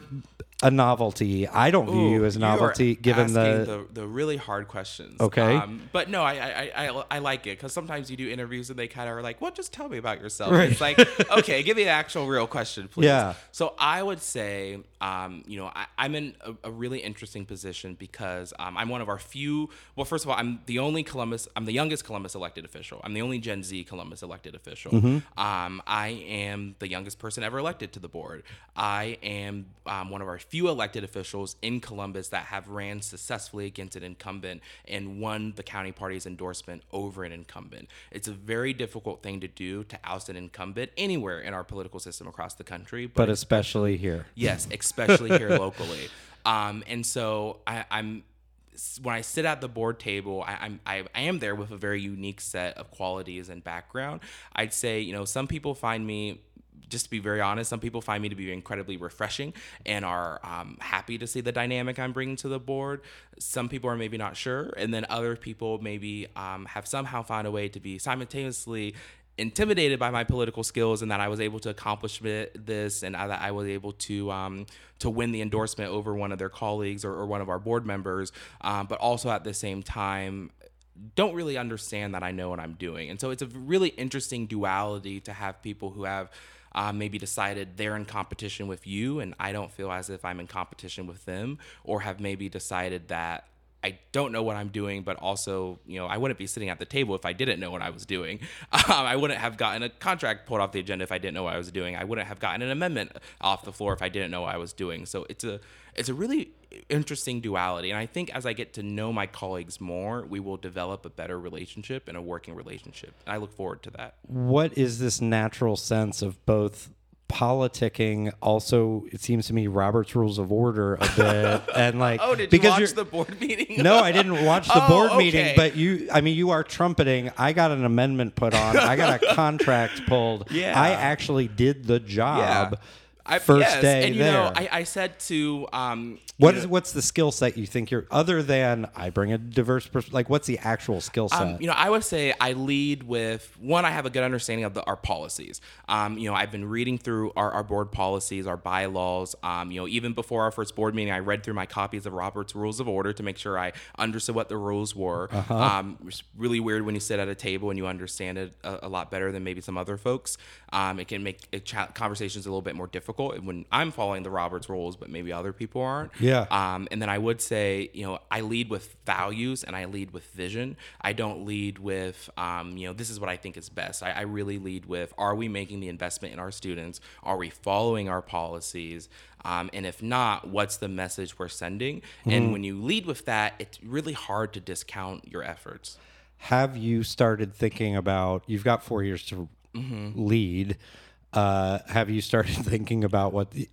a 0.63 0.69
novelty. 0.69 1.47
I 1.47 1.71
don't 1.71 1.89
view 1.89 2.09
you 2.09 2.25
as 2.25 2.35
a 2.35 2.39
Um, 2.39 2.43
You 2.43 2.47
novelty 2.49 2.95
given 2.95 3.33
the, 3.33 3.85
the 3.91 4.01
the 4.01 4.07
really 4.07 4.37
hard 4.37 4.67
questions. 4.67 5.19
Okay. 5.19 5.55
Um, 5.55 5.89
but 5.91 6.09
no, 6.09 6.21
I 6.23 6.33
I, 6.33 6.71
I 6.87 7.03
I 7.11 7.19
like 7.19 7.47
it 7.47 7.57
because 7.57 7.73
sometimes 7.73 8.09
you 8.11 8.17
do 8.17 8.29
interviews 8.29 8.69
and 8.69 8.77
they 8.77 8.87
kind 8.87 9.09
of 9.09 9.15
are 9.15 9.21
like, 9.21 9.41
"Well, 9.41 9.51
just 9.51 9.73
tell 9.73 9.89
me 9.89 9.97
about 9.97 10.21
yourself." 10.21 10.51
Right. 10.51 10.71
It's 10.71 10.81
like, 10.81 10.99
okay, 11.39 11.63
give 11.63 11.77
me 11.77 11.83
an 11.83 11.89
actual 11.89 12.27
real 12.27 12.47
question, 12.47 12.87
please. 12.87 13.05
Yeah. 13.07 13.33
So 13.51 13.73
I 13.79 14.03
would 14.03 14.21
say, 14.21 14.79
um, 15.01 15.43
you 15.47 15.57
know, 15.57 15.71
I, 15.73 15.85
I'm 15.97 16.15
in 16.15 16.35
a, 16.41 16.53
a 16.65 16.71
really 16.71 16.99
interesting 16.99 17.45
position 17.45 17.95
because 17.97 18.53
um, 18.59 18.77
I'm 18.77 18.89
one 18.89 19.01
of 19.01 19.09
our 19.09 19.19
few. 19.19 19.69
Well, 19.95 20.05
first 20.05 20.25
of 20.25 20.29
all, 20.29 20.37
I'm 20.37 20.59
the 20.65 20.79
only 20.79 21.03
Columbus. 21.03 21.47
I'm 21.55 21.65
the 21.65 21.73
youngest 21.73 22.05
Columbus 22.05 22.35
elected 22.35 22.65
official. 22.65 23.01
I'm 23.03 23.13
the 23.13 23.21
only 23.21 23.39
Gen 23.39 23.63
Z 23.63 23.83
Columbus 23.85 24.21
elected 24.21 24.55
official. 24.55 24.95
Um, 25.37 25.81
I 25.87 26.09
am 26.27 26.75
the 26.79 26.87
youngest 26.87 27.19
person 27.19 27.43
ever 27.43 27.57
elected 27.57 27.93
to 27.93 27.99
the 27.99 28.07
board. 28.07 28.43
I 28.75 29.17
am 29.23 29.65
um, 29.85 30.09
one 30.09 30.21
of 30.21 30.27
our 30.27 30.39
few 30.51 30.67
elected 30.67 31.01
officials 31.01 31.55
in 31.61 31.79
Columbus 31.79 32.27
that 32.27 32.43
have 32.47 32.67
ran 32.67 33.01
successfully 33.01 33.67
against 33.67 33.95
an 33.95 34.03
incumbent 34.03 34.61
and 34.85 35.21
won 35.21 35.53
the 35.55 35.63
county 35.63 35.93
party's 35.93 36.25
endorsement 36.25 36.83
over 36.91 37.23
an 37.23 37.31
incumbent. 37.31 37.87
It's 38.11 38.27
a 38.27 38.33
very 38.33 38.73
difficult 38.73 39.23
thing 39.23 39.39
to 39.39 39.47
do 39.47 39.85
to 39.85 39.97
oust 40.03 40.27
an 40.27 40.35
incumbent 40.35 40.91
anywhere 40.97 41.39
in 41.39 41.53
our 41.53 41.63
political 41.63 42.01
system 42.01 42.27
across 42.27 42.55
the 42.55 42.65
country, 42.65 43.05
but 43.05 43.29
especially 43.29 43.95
here. 43.95 44.25
Yes, 44.35 44.67
especially 44.77 45.29
here 45.37 45.49
locally. 45.57 46.09
Um, 46.45 46.83
and 46.85 47.05
so 47.05 47.61
I, 47.65 47.85
I'm 47.89 48.23
when 49.01 49.15
I 49.15 49.21
sit 49.21 49.45
at 49.45 49.61
the 49.61 49.67
board 49.67 49.99
table, 49.99 50.43
I, 50.45 50.57
I'm 50.61 50.79
I, 50.85 51.03
I 51.15 51.21
am 51.21 51.39
there 51.39 51.55
with 51.55 51.71
a 51.71 51.77
very 51.77 52.01
unique 52.01 52.41
set 52.41 52.77
of 52.77 52.91
qualities 52.91 53.47
and 53.47 53.63
background. 53.63 54.19
I'd 54.53 54.73
say 54.73 54.99
you 54.99 55.13
know 55.13 55.23
some 55.23 55.47
people 55.47 55.75
find 55.75 56.05
me. 56.05 56.41
Just 56.91 57.05
to 57.05 57.09
be 57.09 57.19
very 57.19 57.41
honest, 57.41 57.69
some 57.69 57.79
people 57.79 58.01
find 58.01 58.21
me 58.21 58.29
to 58.29 58.35
be 58.35 58.51
incredibly 58.51 58.97
refreshing 58.97 59.53
and 59.85 60.03
are 60.03 60.39
um, 60.43 60.77
happy 60.79 61.17
to 61.17 61.25
see 61.25 61.41
the 61.41 61.51
dynamic 61.51 61.97
I'm 61.97 62.11
bringing 62.11 62.35
to 62.37 62.49
the 62.49 62.59
board. 62.59 63.01
Some 63.39 63.69
people 63.69 63.89
are 63.89 63.95
maybe 63.95 64.17
not 64.17 64.35
sure, 64.35 64.73
and 64.77 64.93
then 64.93 65.05
other 65.09 65.35
people 65.35 65.79
maybe 65.81 66.27
um, 66.35 66.65
have 66.65 66.85
somehow 66.85 67.23
found 67.23 67.47
a 67.47 67.51
way 67.51 67.69
to 67.69 67.79
be 67.79 67.97
simultaneously 67.97 68.93
intimidated 69.37 69.97
by 69.97 70.09
my 70.09 70.23
political 70.23 70.63
skills 70.63 71.01
and 71.01 71.09
that 71.09 71.19
I 71.21 71.27
was 71.29 71.39
able 71.39 71.59
to 71.61 71.69
accomplish 71.69 72.19
this 72.19 73.01
and 73.01 73.15
that 73.15 73.41
I 73.41 73.51
was 73.51 73.67
able 73.67 73.93
to 73.93 74.29
um, 74.29 74.65
to 74.99 75.09
win 75.09 75.31
the 75.31 75.41
endorsement 75.41 75.89
over 75.89 76.13
one 76.13 76.31
of 76.31 76.37
their 76.37 76.49
colleagues 76.49 77.03
or, 77.05 77.13
or 77.13 77.25
one 77.25 77.41
of 77.41 77.49
our 77.49 77.57
board 77.57 77.85
members, 77.85 78.31
um, 78.61 78.85
but 78.85 78.99
also 78.99 79.29
at 79.31 79.43
the 79.43 79.53
same 79.53 79.81
time 79.81 80.51
don't 81.15 81.33
really 81.33 81.57
understand 81.57 82.13
that 82.15 82.23
I 82.23 82.31
know 82.31 82.49
what 82.49 82.59
I'm 82.59 82.73
doing. 82.73 83.09
And 83.09 83.19
so 83.19 83.31
it's 83.31 83.41
a 83.41 83.47
really 83.47 83.89
interesting 83.89 84.45
duality 84.45 85.19
to 85.21 85.33
have 85.33 85.61
people 85.61 85.91
who 85.91 86.03
have 86.03 86.29
uh, 86.73 86.93
maybe 86.93 87.17
decided 87.17 87.77
they're 87.77 87.95
in 87.95 88.05
competition 88.05 88.67
with 88.67 88.87
you 88.87 89.19
and 89.19 89.33
I 89.39 89.51
don't 89.51 89.71
feel 89.71 89.91
as 89.91 90.09
if 90.09 90.23
I'm 90.23 90.39
in 90.39 90.47
competition 90.47 91.07
with 91.07 91.25
them, 91.25 91.59
or 91.83 92.01
have 92.01 92.19
maybe 92.19 92.49
decided 92.49 93.09
that 93.09 93.47
I 93.83 93.97
don't 94.11 94.31
know 94.31 94.43
what 94.43 94.57
I'm 94.57 94.67
doing, 94.67 95.01
but 95.01 95.17
also, 95.17 95.79
you 95.87 95.97
know, 95.97 96.05
I 96.05 96.17
wouldn't 96.17 96.37
be 96.37 96.45
sitting 96.45 96.69
at 96.69 96.77
the 96.77 96.85
table 96.85 97.15
if 97.15 97.25
I 97.25 97.33
didn't 97.33 97.59
know 97.59 97.71
what 97.71 97.81
I 97.81 97.89
was 97.89 98.05
doing. 98.05 98.39
Um, 98.73 99.05
I 99.05 99.15
wouldn't 99.15 99.39
have 99.39 99.57
gotten 99.57 99.83
a 99.83 99.89
contract 99.89 100.47
pulled 100.47 100.59
off 100.59 100.71
the 100.71 100.79
agenda 100.79 101.03
if 101.03 101.11
I 101.11 101.17
didn't 101.17 101.33
know 101.33 101.43
what 101.43 101.53
I 101.53 101.57
was 101.57 101.71
doing. 101.71 101.95
I 101.95 102.03
wouldn't 102.03 102.27
have 102.27 102.39
gotten 102.39 102.61
an 102.61 102.71
amendment 102.71 103.11
off 103.39 103.63
the 103.63 103.71
floor 103.71 103.93
if 103.93 104.01
I 104.01 104.09
didn't 104.09 104.31
know 104.31 104.41
what 104.41 104.53
I 104.53 104.57
was 104.57 104.73
doing. 104.73 105.05
So 105.05 105.25
it's 105.29 105.43
a 105.43 105.59
it's 105.95 106.09
a 106.09 106.13
really 106.13 106.51
interesting 106.89 107.41
duality, 107.41 107.89
and 107.91 107.99
I 107.99 108.05
think 108.05 108.29
as 108.35 108.45
I 108.45 108.53
get 108.53 108.73
to 108.73 108.83
know 108.83 109.11
my 109.13 109.27
colleagues 109.27 109.79
more, 109.81 110.23
we 110.25 110.39
will 110.39 110.57
develop 110.57 111.05
a 111.05 111.09
better 111.09 111.39
relationship 111.39 112.07
and 112.07 112.15
a 112.17 112.21
working 112.21 112.55
relationship. 112.55 113.13
And 113.25 113.33
I 113.33 113.37
look 113.37 113.53
forward 113.55 113.83
to 113.83 113.91
that. 113.91 114.15
What 114.27 114.77
is 114.77 114.99
this 114.99 115.21
natural 115.21 115.75
sense 115.75 116.21
of 116.21 116.43
both 116.45 116.89
politicking 117.29 118.31
also 118.41 119.05
it 119.11 119.21
seems 119.21 119.47
to 119.47 119.53
me 119.53 119.65
Robert's 119.67 120.13
rules 120.15 120.37
of 120.37 120.51
order 120.51 120.95
a 120.95 121.09
bit 121.15 121.61
and 121.77 121.97
like 121.97 122.19
Oh, 122.21 122.35
did 122.35 122.49
because 122.49 122.77
you're- 122.77 122.91
the 122.91 123.05
board 123.05 123.39
meeting? 123.39 123.81
No, 123.81 123.99
I 123.99 124.11
didn't 124.11 124.43
watch 124.45 124.67
the 124.67 124.73
Oh, 124.85 124.87
board 124.89 125.17
meeting, 125.17 125.53
but 125.55 125.75
you 125.77 126.09
I 126.11 126.19
mean 126.21 126.35
you 126.35 126.49
are 126.51 126.63
trumpeting. 126.63 127.31
I 127.37 127.53
got 127.53 127.71
an 127.71 127.85
amendment 127.85 128.35
put 128.35 128.53
on. 128.53 128.77
I 128.77 128.95
got 128.97 129.23
a 129.23 129.25
contract 129.33 130.05
pulled. 130.07 130.51
Yeah. 130.51 130.79
I 130.79 130.89
actually 130.91 131.47
did 131.47 131.85
the 131.85 131.99
job. 131.99 132.79
I, 133.25 133.39
first 133.39 133.61
yes, 133.61 133.81
day 133.81 134.07
and 134.07 134.15
you 134.15 134.23
there. 134.23 134.33
know, 134.33 134.51
I, 134.53 134.67
I 134.71 134.83
said 134.83 135.17
to 135.21 135.67
um, 135.71 136.19
What 136.41 136.55
is 136.55 136.67
what's 136.67 136.91
the 136.91 137.01
skill 137.01 137.31
set 137.31 137.57
you 137.57 137.65
think 137.65 137.91
you're 137.91 138.07
other 138.11 138.41
than 138.41 138.89
I 138.95 139.09
bring 139.09 139.31
a 139.31 139.37
diverse 139.37 139.87
person? 139.87 140.13
Like 140.13 140.29
what's 140.29 140.47
the 140.47 140.57
actual 140.59 141.01
skill 141.01 141.29
set? 141.29 141.41
Um, 141.41 141.57
you 141.59 141.67
know, 141.67 141.73
I 141.73 141.89
would 141.89 142.03
say 142.03 142.33
I 142.39 142.53
lead 142.53 143.03
with 143.03 143.55
one. 143.59 143.85
I 143.85 143.91
have 143.91 144.05
a 144.05 144.09
good 144.09 144.23
understanding 144.23 144.65
of 144.65 144.73
the, 144.73 144.83
our 144.83 144.95
policies. 144.95 145.61
Um, 145.87 146.17
you 146.17 146.29
know, 146.29 146.35
I've 146.35 146.51
been 146.51 146.65
reading 146.65 146.97
through 146.97 147.31
our, 147.35 147.51
our 147.51 147.63
board 147.63 147.91
policies, 147.91 148.47
our 148.47 148.57
bylaws. 148.57 149.35
Um, 149.43 149.71
you 149.71 149.79
know, 149.79 149.87
even 149.87 150.13
before 150.13 150.43
our 150.43 150.51
first 150.51 150.75
board 150.75 150.95
meeting, 150.95 151.13
I 151.13 151.19
read 151.19 151.43
through 151.43 151.53
my 151.53 151.65
copies 151.65 152.05
of 152.05 152.13
Robert's 152.13 152.55
Rules 152.55 152.79
of 152.79 152.87
Order 152.87 153.13
to 153.13 153.23
make 153.23 153.37
sure 153.37 153.57
I 153.59 153.73
understood 153.97 154.35
what 154.35 154.49
the 154.49 154.57
rules 154.57 154.95
were. 154.95 155.29
Uh-huh. 155.31 155.55
Um, 155.55 155.97
it's 156.07 156.23
really 156.35 156.59
weird 156.59 156.85
when 156.85 156.95
you 156.95 157.01
sit 157.01 157.19
at 157.19 157.27
a 157.27 157.35
table 157.35 157.69
and 157.69 157.77
you 157.77 157.87
understand 157.87 158.37
it 158.37 158.53
a, 158.63 158.79
a 158.83 158.89
lot 158.89 159.11
better 159.11 159.31
than 159.31 159.43
maybe 159.43 159.61
some 159.61 159.77
other 159.77 159.97
folks. 159.97 160.37
Um, 160.73 160.99
it 160.99 161.07
can 161.07 161.23
make 161.23 161.47
it 161.51 161.65
cha- 161.65 161.87
conversations 161.87 162.45
a 162.45 162.49
little 162.49 162.61
bit 162.61 162.75
more 162.75 162.87
difficult 162.87 163.39
when 163.41 163.65
I'm 163.71 163.91
following 163.91 164.23
the 164.23 164.31
Roberts 164.31 164.69
rules, 164.69 164.95
but 164.95 165.09
maybe 165.09 165.31
other 165.31 165.53
people 165.53 165.81
aren't. 165.81 166.11
Yeah. 166.19 166.30
Um, 166.49 166.87
and 166.91 167.01
then 167.01 167.09
I 167.09 167.17
would 167.17 167.41
say, 167.41 167.89
you 167.93 168.05
know, 168.05 168.19
I 168.29 168.41
lead 168.41 168.69
with 168.69 168.95
values 169.05 169.63
and 169.63 169.75
I 169.75 169.85
lead 169.85 170.11
with 170.11 170.25
vision. 170.33 170.77
I 171.01 171.13
don't 171.13 171.45
lead 171.45 171.79
with, 171.79 172.29
um, 172.37 172.77
you 172.77 172.87
know, 172.87 172.93
this 172.93 173.09
is 173.09 173.19
what 173.19 173.29
I 173.29 173.37
think 173.37 173.57
is 173.57 173.69
best. 173.69 174.03
I, 174.03 174.11
I 174.11 174.21
really 174.21 174.57
lead 174.57 174.85
with, 174.85 175.13
are 175.17 175.35
we 175.35 175.47
making 175.47 175.79
the 175.79 175.87
investment 175.89 176.33
in 176.33 176.39
our 176.39 176.51
students? 176.51 176.99
Are 177.23 177.37
we 177.37 177.49
following 177.49 178.09
our 178.09 178.21
policies? 178.21 179.09
Um, 179.43 179.69
and 179.73 179.85
if 179.85 180.01
not, 180.03 180.47
what's 180.47 180.77
the 180.77 180.87
message 180.87 181.37
we're 181.39 181.47
sending? 181.47 182.01
And 182.25 182.51
when 182.51 182.63
you 182.63 182.79
lead 182.81 183.05
with 183.05 183.25
that, 183.25 183.53
it's 183.59 183.81
really 183.83 184.13
hard 184.13 184.53
to 184.53 184.59
discount 184.59 185.27
your 185.31 185.43
efforts. 185.43 185.97
have 186.37 186.75
you 186.77 187.03
started 187.03 187.53
thinking 187.53 187.95
about 187.95 188.43
you've 188.47 188.63
got 188.63 188.83
four 188.83 189.03
years 189.03 189.23
to 189.27 189.47
Mm-hmm. 189.73 190.25
lead 190.27 190.77
uh, 191.33 191.79
have 191.87 192.09
you 192.09 192.19
started 192.19 192.55
thinking 192.71 193.05
about 193.05 193.31
what 193.31 193.51
the, 193.51 193.69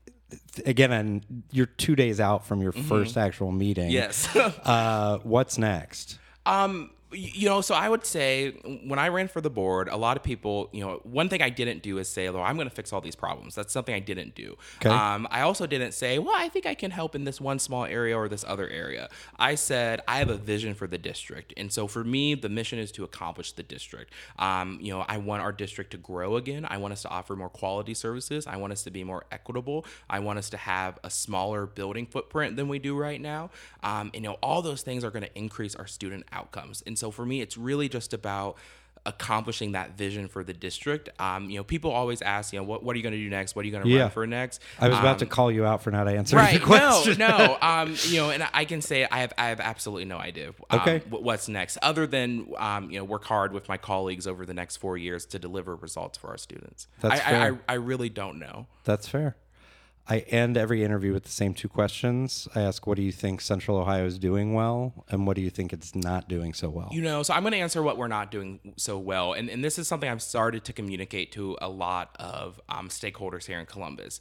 again 0.66 0.92
and 0.92 1.42
you're 1.50 1.66
two 1.66 1.94
days 1.96 2.20
out 2.20 2.46
from 2.46 2.60
your 2.62 2.72
first 2.72 3.16
actual 3.16 3.52
meeting 3.52 3.90
Mm-hmm. 3.90 3.92
Yes. 3.92 4.34
uh, 4.36 5.18
what's 5.22 5.58
next 5.58 6.18
Um, 6.46 6.90
you 7.10 7.48
know, 7.48 7.60
so 7.60 7.74
I 7.74 7.88
would 7.88 8.04
say 8.04 8.50
when 8.84 8.98
I 8.98 9.08
ran 9.08 9.28
for 9.28 9.40
the 9.40 9.50
board, 9.50 9.88
a 9.88 9.96
lot 9.96 10.16
of 10.16 10.22
people, 10.22 10.68
you 10.72 10.80
know, 10.80 11.00
one 11.04 11.28
thing 11.28 11.40
I 11.40 11.50
didn't 11.50 11.82
do 11.82 11.98
is 11.98 12.08
say, 12.08 12.28
"Oh, 12.28 12.40
I'm 12.40 12.56
going 12.56 12.68
to 12.68 12.74
fix 12.74 12.92
all 12.92 13.00
these 13.00 13.16
problems." 13.16 13.54
That's 13.54 13.72
something 13.72 13.94
I 13.94 14.00
didn't 14.00 14.34
do. 14.34 14.56
Okay. 14.80 14.90
Um, 14.90 15.26
I 15.30 15.40
also 15.40 15.66
didn't 15.66 15.92
say, 15.92 16.18
"Well, 16.18 16.34
I 16.36 16.48
think 16.48 16.66
I 16.66 16.74
can 16.74 16.90
help 16.90 17.14
in 17.14 17.24
this 17.24 17.40
one 17.40 17.58
small 17.58 17.84
area 17.84 18.16
or 18.16 18.28
this 18.28 18.44
other 18.46 18.68
area." 18.68 19.08
I 19.38 19.54
said, 19.54 20.00
"I 20.06 20.18
have 20.18 20.28
a 20.28 20.36
vision 20.36 20.74
for 20.74 20.86
the 20.86 20.98
district," 20.98 21.54
and 21.56 21.72
so 21.72 21.86
for 21.86 22.04
me, 22.04 22.34
the 22.34 22.48
mission 22.48 22.78
is 22.78 22.92
to 22.92 23.04
accomplish 23.04 23.52
the 23.52 23.62
district. 23.62 24.12
Um, 24.38 24.78
you 24.80 24.92
know, 24.92 25.04
I 25.08 25.16
want 25.18 25.42
our 25.42 25.52
district 25.52 25.92
to 25.92 25.96
grow 25.96 26.36
again. 26.36 26.66
I 26.68 26.76
want 26.78 26.92
us 26.92 27.02
to 27.02 27.08
offer 27.08 27.36
more 27.36 27.48
quality 27.48 27.94
services. 27.94 28.46
I 28.46 28.56
want 28.56 28.72
us 28.72 28.82
to 28.82 28.90
be 28.90 29.04
more 29.04 29.24
equitable. 29.32 29.86
I 30.10 30.18
want 30.20 30.38
us 30.38 30.50
to 30.50 30.56
have 30.56 30.98
a 31.04 31.10
smaller 31.10 31.66
building 31.66 32.06
footprint 32.06 32.56
than 32.56 32.68
we 32.68 32.78
do 32.78 32.96
right 32.96 33.20
now. 33.20 33.50
Um, 33.82 34.10
and, 34.14 34.24
you 34.24 34.30
know, 34.30 34.38
all 34.42 34.62
those 34.62 34.82
things 34.82 35.04
are 35.04 35.10
going 35.10 35.24
to 35.24 35.38
increase 35.38 35.74
our 35.74 35.86
student 35.86 36.24
outcomes. 36.32 36.82
And 36.86 36.97
so 36.98 37.10
for 37.10 37.24
me, 37.24 37.40
it's 37.40 37.56
really 37.56 37.88
just 37.88 38.12
about 38.12 38.56
accomplishing 39.06 39.72
that 39.72 39.96
vision 39.96 40.28
for 40.28 40.44
the 40.44 40.52
district. 40.52 41.08
Um, 41.18 41.48
you 41.48 41.56
know, 41.56 41.64
people 41.64 41.90
always 41.90 42.20
ask, 42.20 42.52
you 42.52 42.58
know, 42.58 42.64
what, 42.64 42.82
what 42.82 42.94
are 42.94 42.98
you 42.98 43.02
going 43.02 43.14
to 43.14 43.18
do 43.18 43.30
next? 43.30 43.56
What 43.56 43.62
are 43.62 43.66
you 43.66 43.72
going 43.72 43.84
to 43.84 43.88
Yeah. 43.88 44.02
run 44.02 44.10
for 44.10 44.26
next? 44.26 44.60
i 44.78 44.86
was 44.88 44.98
about 44.98 45.20
to 45.20 45.24
Um, 45.24 45.30
call 45.30 45.50
you 45.50 45.64
out 45.64 45.82
for 45.82 45.90
not 45.90 46.08
answering 46.08 46.42
Right. 46.44 46.60
the 46.60 46.66
question 46.66 47.16
No, 47.18 47.28
no. 47.38 47.58
Um, 47.62 47.94
you 48.08 48.16
know, 48.20 48.30
and 48.30 48.46
I 48.52 48.64
can 48.66 48.82
say 48.82 49.06
I 49.10 49.20
have 49.20 49.32
I 49.38 49.46
have 49.48 49.60
absolutely 49.60 50.04
no 50.04 50.18
idea. 50.18 50.48
Um, 50.68 50.80
Okay. 50.80 51.02
What's 51.08 51.48
next, 51.48 51.78
other 51.80 52.06
than 52.06 52.48
um, 52.58 52.90
you 52.90 52.98
know, 52.98 53.04
work 53.04 53.24
hard 53.24 53.52
with 53.52 53.68
my 53.68 53.78
colleagues 53.78 54.26
over 54.26 54.44
the 54.44 54.54
next 54.54 54.76
four 54.76 54.98
years 54.98 55.24
to 55.26 55.38
deliver 55.38 55.74
results 55.76 56.18
for 56.18 56.28
our 56.28 56.36
students. 56.38 56.86
That's 57.00 57.20
I, 57.20 57.24
I, 57.24 57.30
fair. 57.30 57.60
I, 57.68 57.72
I 57.72 57.76
really 57.76 58.10
don't 58.10 58.38
know. 58.38 58.66
that's 58.84 59.08
fair 59.08 59.36
i 60.08 60.18
end 60.28 60.56
every 60.56 60.82
interview 60.84 61.12
with 61.12 61.24
the 61.24 61.30
same 61.30 61.52
two 61.54 61.68
questions 61.68 62.48
i 62.54 62.60
ask 62.60 62.86
what 62.86 62.96
do 62.96 63.02
you 63.02 63.12
think 63.12 63.40
central 63.40 63.76
ohio 63.76 64.04
is 64.06 64.18
doing 64.18 64.54
well 64.54 65.04
and 65.10 65.26
what 65.26 65.36
do 65.36 65.42
you 65.42 65.50
think 65.50 65.72
it's 65.72 65.94
not 65.94 66.28
doing 66.28 66.52
so 66.54 66.68
well 66.68 66.88
You 66.92 67.02
know, 67.02 67.22
so 67.22 67.34
I'm 67.34 67.42
going 67.42 67.52
to 67.52 67.58
answer 67.58 67.82
what 67.82 67.96
we're 67.98 68.08
not 68.08 68.30
doing 68.30 68.60
so 68.76 68.98
well, 68.98 69.32
and 69.34 69.48
and 69.50 69.62
this 69.62 69.78
is 69.78 69.86
something 69.88 70.08
I've 70.10 70.22
started 70.22 70.64
to 70.64 70.72
communicate 70.72 71.32
to 71.32 71.56
a 71.60 71.68
lot 71.68 72.16
of 72.18 72.60
um, 72.68 72.88
stakeholders 72.88 73.44
here 73.46 73.60
in 73.60 73.66
Columbus. 73.66 74.20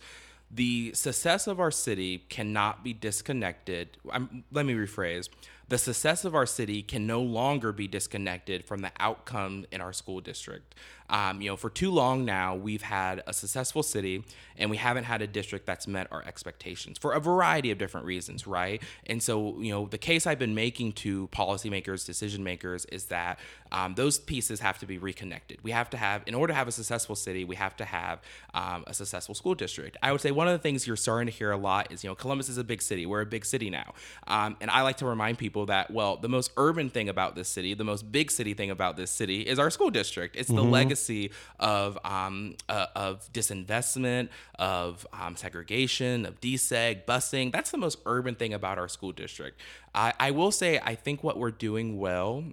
the 0.50 0.94
success 0.94 1.48
of 1.48 1.60
our 1.60 1.72
city 1.72 2.20
cannot 2.30 2.84
be 2.84 2.94
disconnected. 2.94 3.98
I'm, 4.12 4.44
let 4.52 4.66
me 4.66 4.74
rephrase. 4.74 5.28
The 5.70 5.78
success 5.78 6.24
of 6.24 6.34
our 6.34 6.46
city 6.46 6.82
can 6.82 7.06
no 7.06 7.22
longer 7.22 7.74
be 7.74 7.88
disconnected 7.88 8.64
from 8.64 8.80
the 8.82 8.92
outcome 9.00 9.66
in 9.74 9.82
our 9.82 9.92
school 9.92 10.22
district. 10.22 10.76
Um, 11.10 11.42
you 11.42 11.50
know, 11.50 11.56
for 11.56 11.70
too 11.70 11.92
long 11.92 12.26
now, 12.26 12.56
we've 12.56 12.82
had 12.82 13.24
a 13.28 13.34
successful 13.34 13.84
city 13.84 14.24
and 14.58 14.70
we 14.70 14.78
haven't 14.78 15.06
had 15.06 15.22
a 15.22 15.28
district 15.28 15.66
that's 15.66 15.88
met 15.88 16.08
our 16.12 16.24
expectations 16.26 16.98
for 16.98 17.14
a 17.14 17.20
variety 17.20 17.72
of 17.72 17.78
different 17.78 18.06
reasons, 18.06 18.48
right? 18.48 18.82
And 19.06 19.22
so, 19.22 19.60
you 19.60 19.72
know, 19.72 19.86
the 19.86 19.98
case 19.98 20.28
I've 20.28 20.40
been 20.40 20.56
making 20.56 20.94
to 20.94 21.28
policymakers, 21.28 22.06
decision 22.06 22.44
makers 22.44 22.86
is 22.86 23.06
that 23.06 23.40
um, 23.72 23.96
those 23.96 24.18
pieces 24.20 24.60
have 24.60 24.80
to 24.80 24.86
be 24.86 24.98
reconnected. 24.98 25.60
We 25.64 25.72
have 25.72 25.90
to 25.92 25.98
have, 25.98 26.24
in 26.26 26.34
order 26.34 26.52
to 26.52 26.58
have 26.58 26.68
a 26.68 26.72
successful 26.72 27.16
city, 27.16 27.46
we 27.46 27.56
have 27.56 27.76
to 27.78 27.86
have 27.86 28.20
um, 28.54 28.84
a 28.88 28.94
successful 28.94 29.36
school 29.36 29.56
district. 29.56 29.98
I 30.02 30.12
would 30.12 30.22
say 30.22 30.32
one 30.32 30.48
of 30.48 30.54
the 30.54 30.60
things 30.60 30.88
you're 30.88 30.96
starting 30.96 31.28
to 31.28 31.34
hear 31.34 31.52
a 31.52 31.58
lot 31.58 31.92
is, 31.92 32.04
you 32.04 32.10
know, 32.10 32.16
Columbus 32.16 32.50
is 32.50 32.58
a 32.58 32.64
big 32.64 32.82
city. 32.82 33.06
We're 33.06 33.22
a 33.22 33.26
big 33.26 33.46
city 33.46 33.70
now. 33.70 33.94
Um, 34.26 34.58
and 34.60 34.72
I 34.72 34.82
like 34.82 34.98
to 34.98 35.06
remind 35.06 35.38
people 35.38 35.68
that, 35.68 35.92
well, 35.92 36.18
the 36.18 36.30
most 36.30 36.52
urban 36.58 36.90
thing 36.90 37.10
about 37.10 37.36
this 37.36 37.48
city, 37.48 37.74
the 37.74 37.84
most 37.84 38.12
big 38.12 38.32
city 38.32 38.54
thing 38.54 38.72
about 38.72 38.98
this 38.98 39.12
city 39.12 39.42
is 39.42 39.60
our 39.60 39.70
school 39.70 39.90
district. 39.90 40.36
It's 40.36 40.50
mm-hmm. 40.50 40.58
the 40.58 40.64
legacy 40.64 40.97
legacy 40.98 41.32
of 41.60 41.98
um, 42.04 42.56
uh, 42.70 42.88
of 42.96 43.32
disinvestment, 43.34 44.30
of 44.60 45.06
um, 45.14 45.36
segregation, 45.36 46.26
of 46.26 46.40
deseg, 46.42 47.06
busing. 47.06 47.52
That's 47.52 47.72
the 47.72 47.78
most 47.78 48.00
urban 48.06 48.36
thing 48.36 48.54
about 48.54 48.78
our 48.78 48.88
school 48.88 49.12
district. 49.12 49.60
I, 49.94 50.14
I 50.20 50.32
will 50.32 50.52
say, 50.52 50.80
I 50.84 50.96
think 50.96 51.24
what 51.24 51.38
we're 51.38 51.52
doing 51.52 52.00
well 52.00 52.44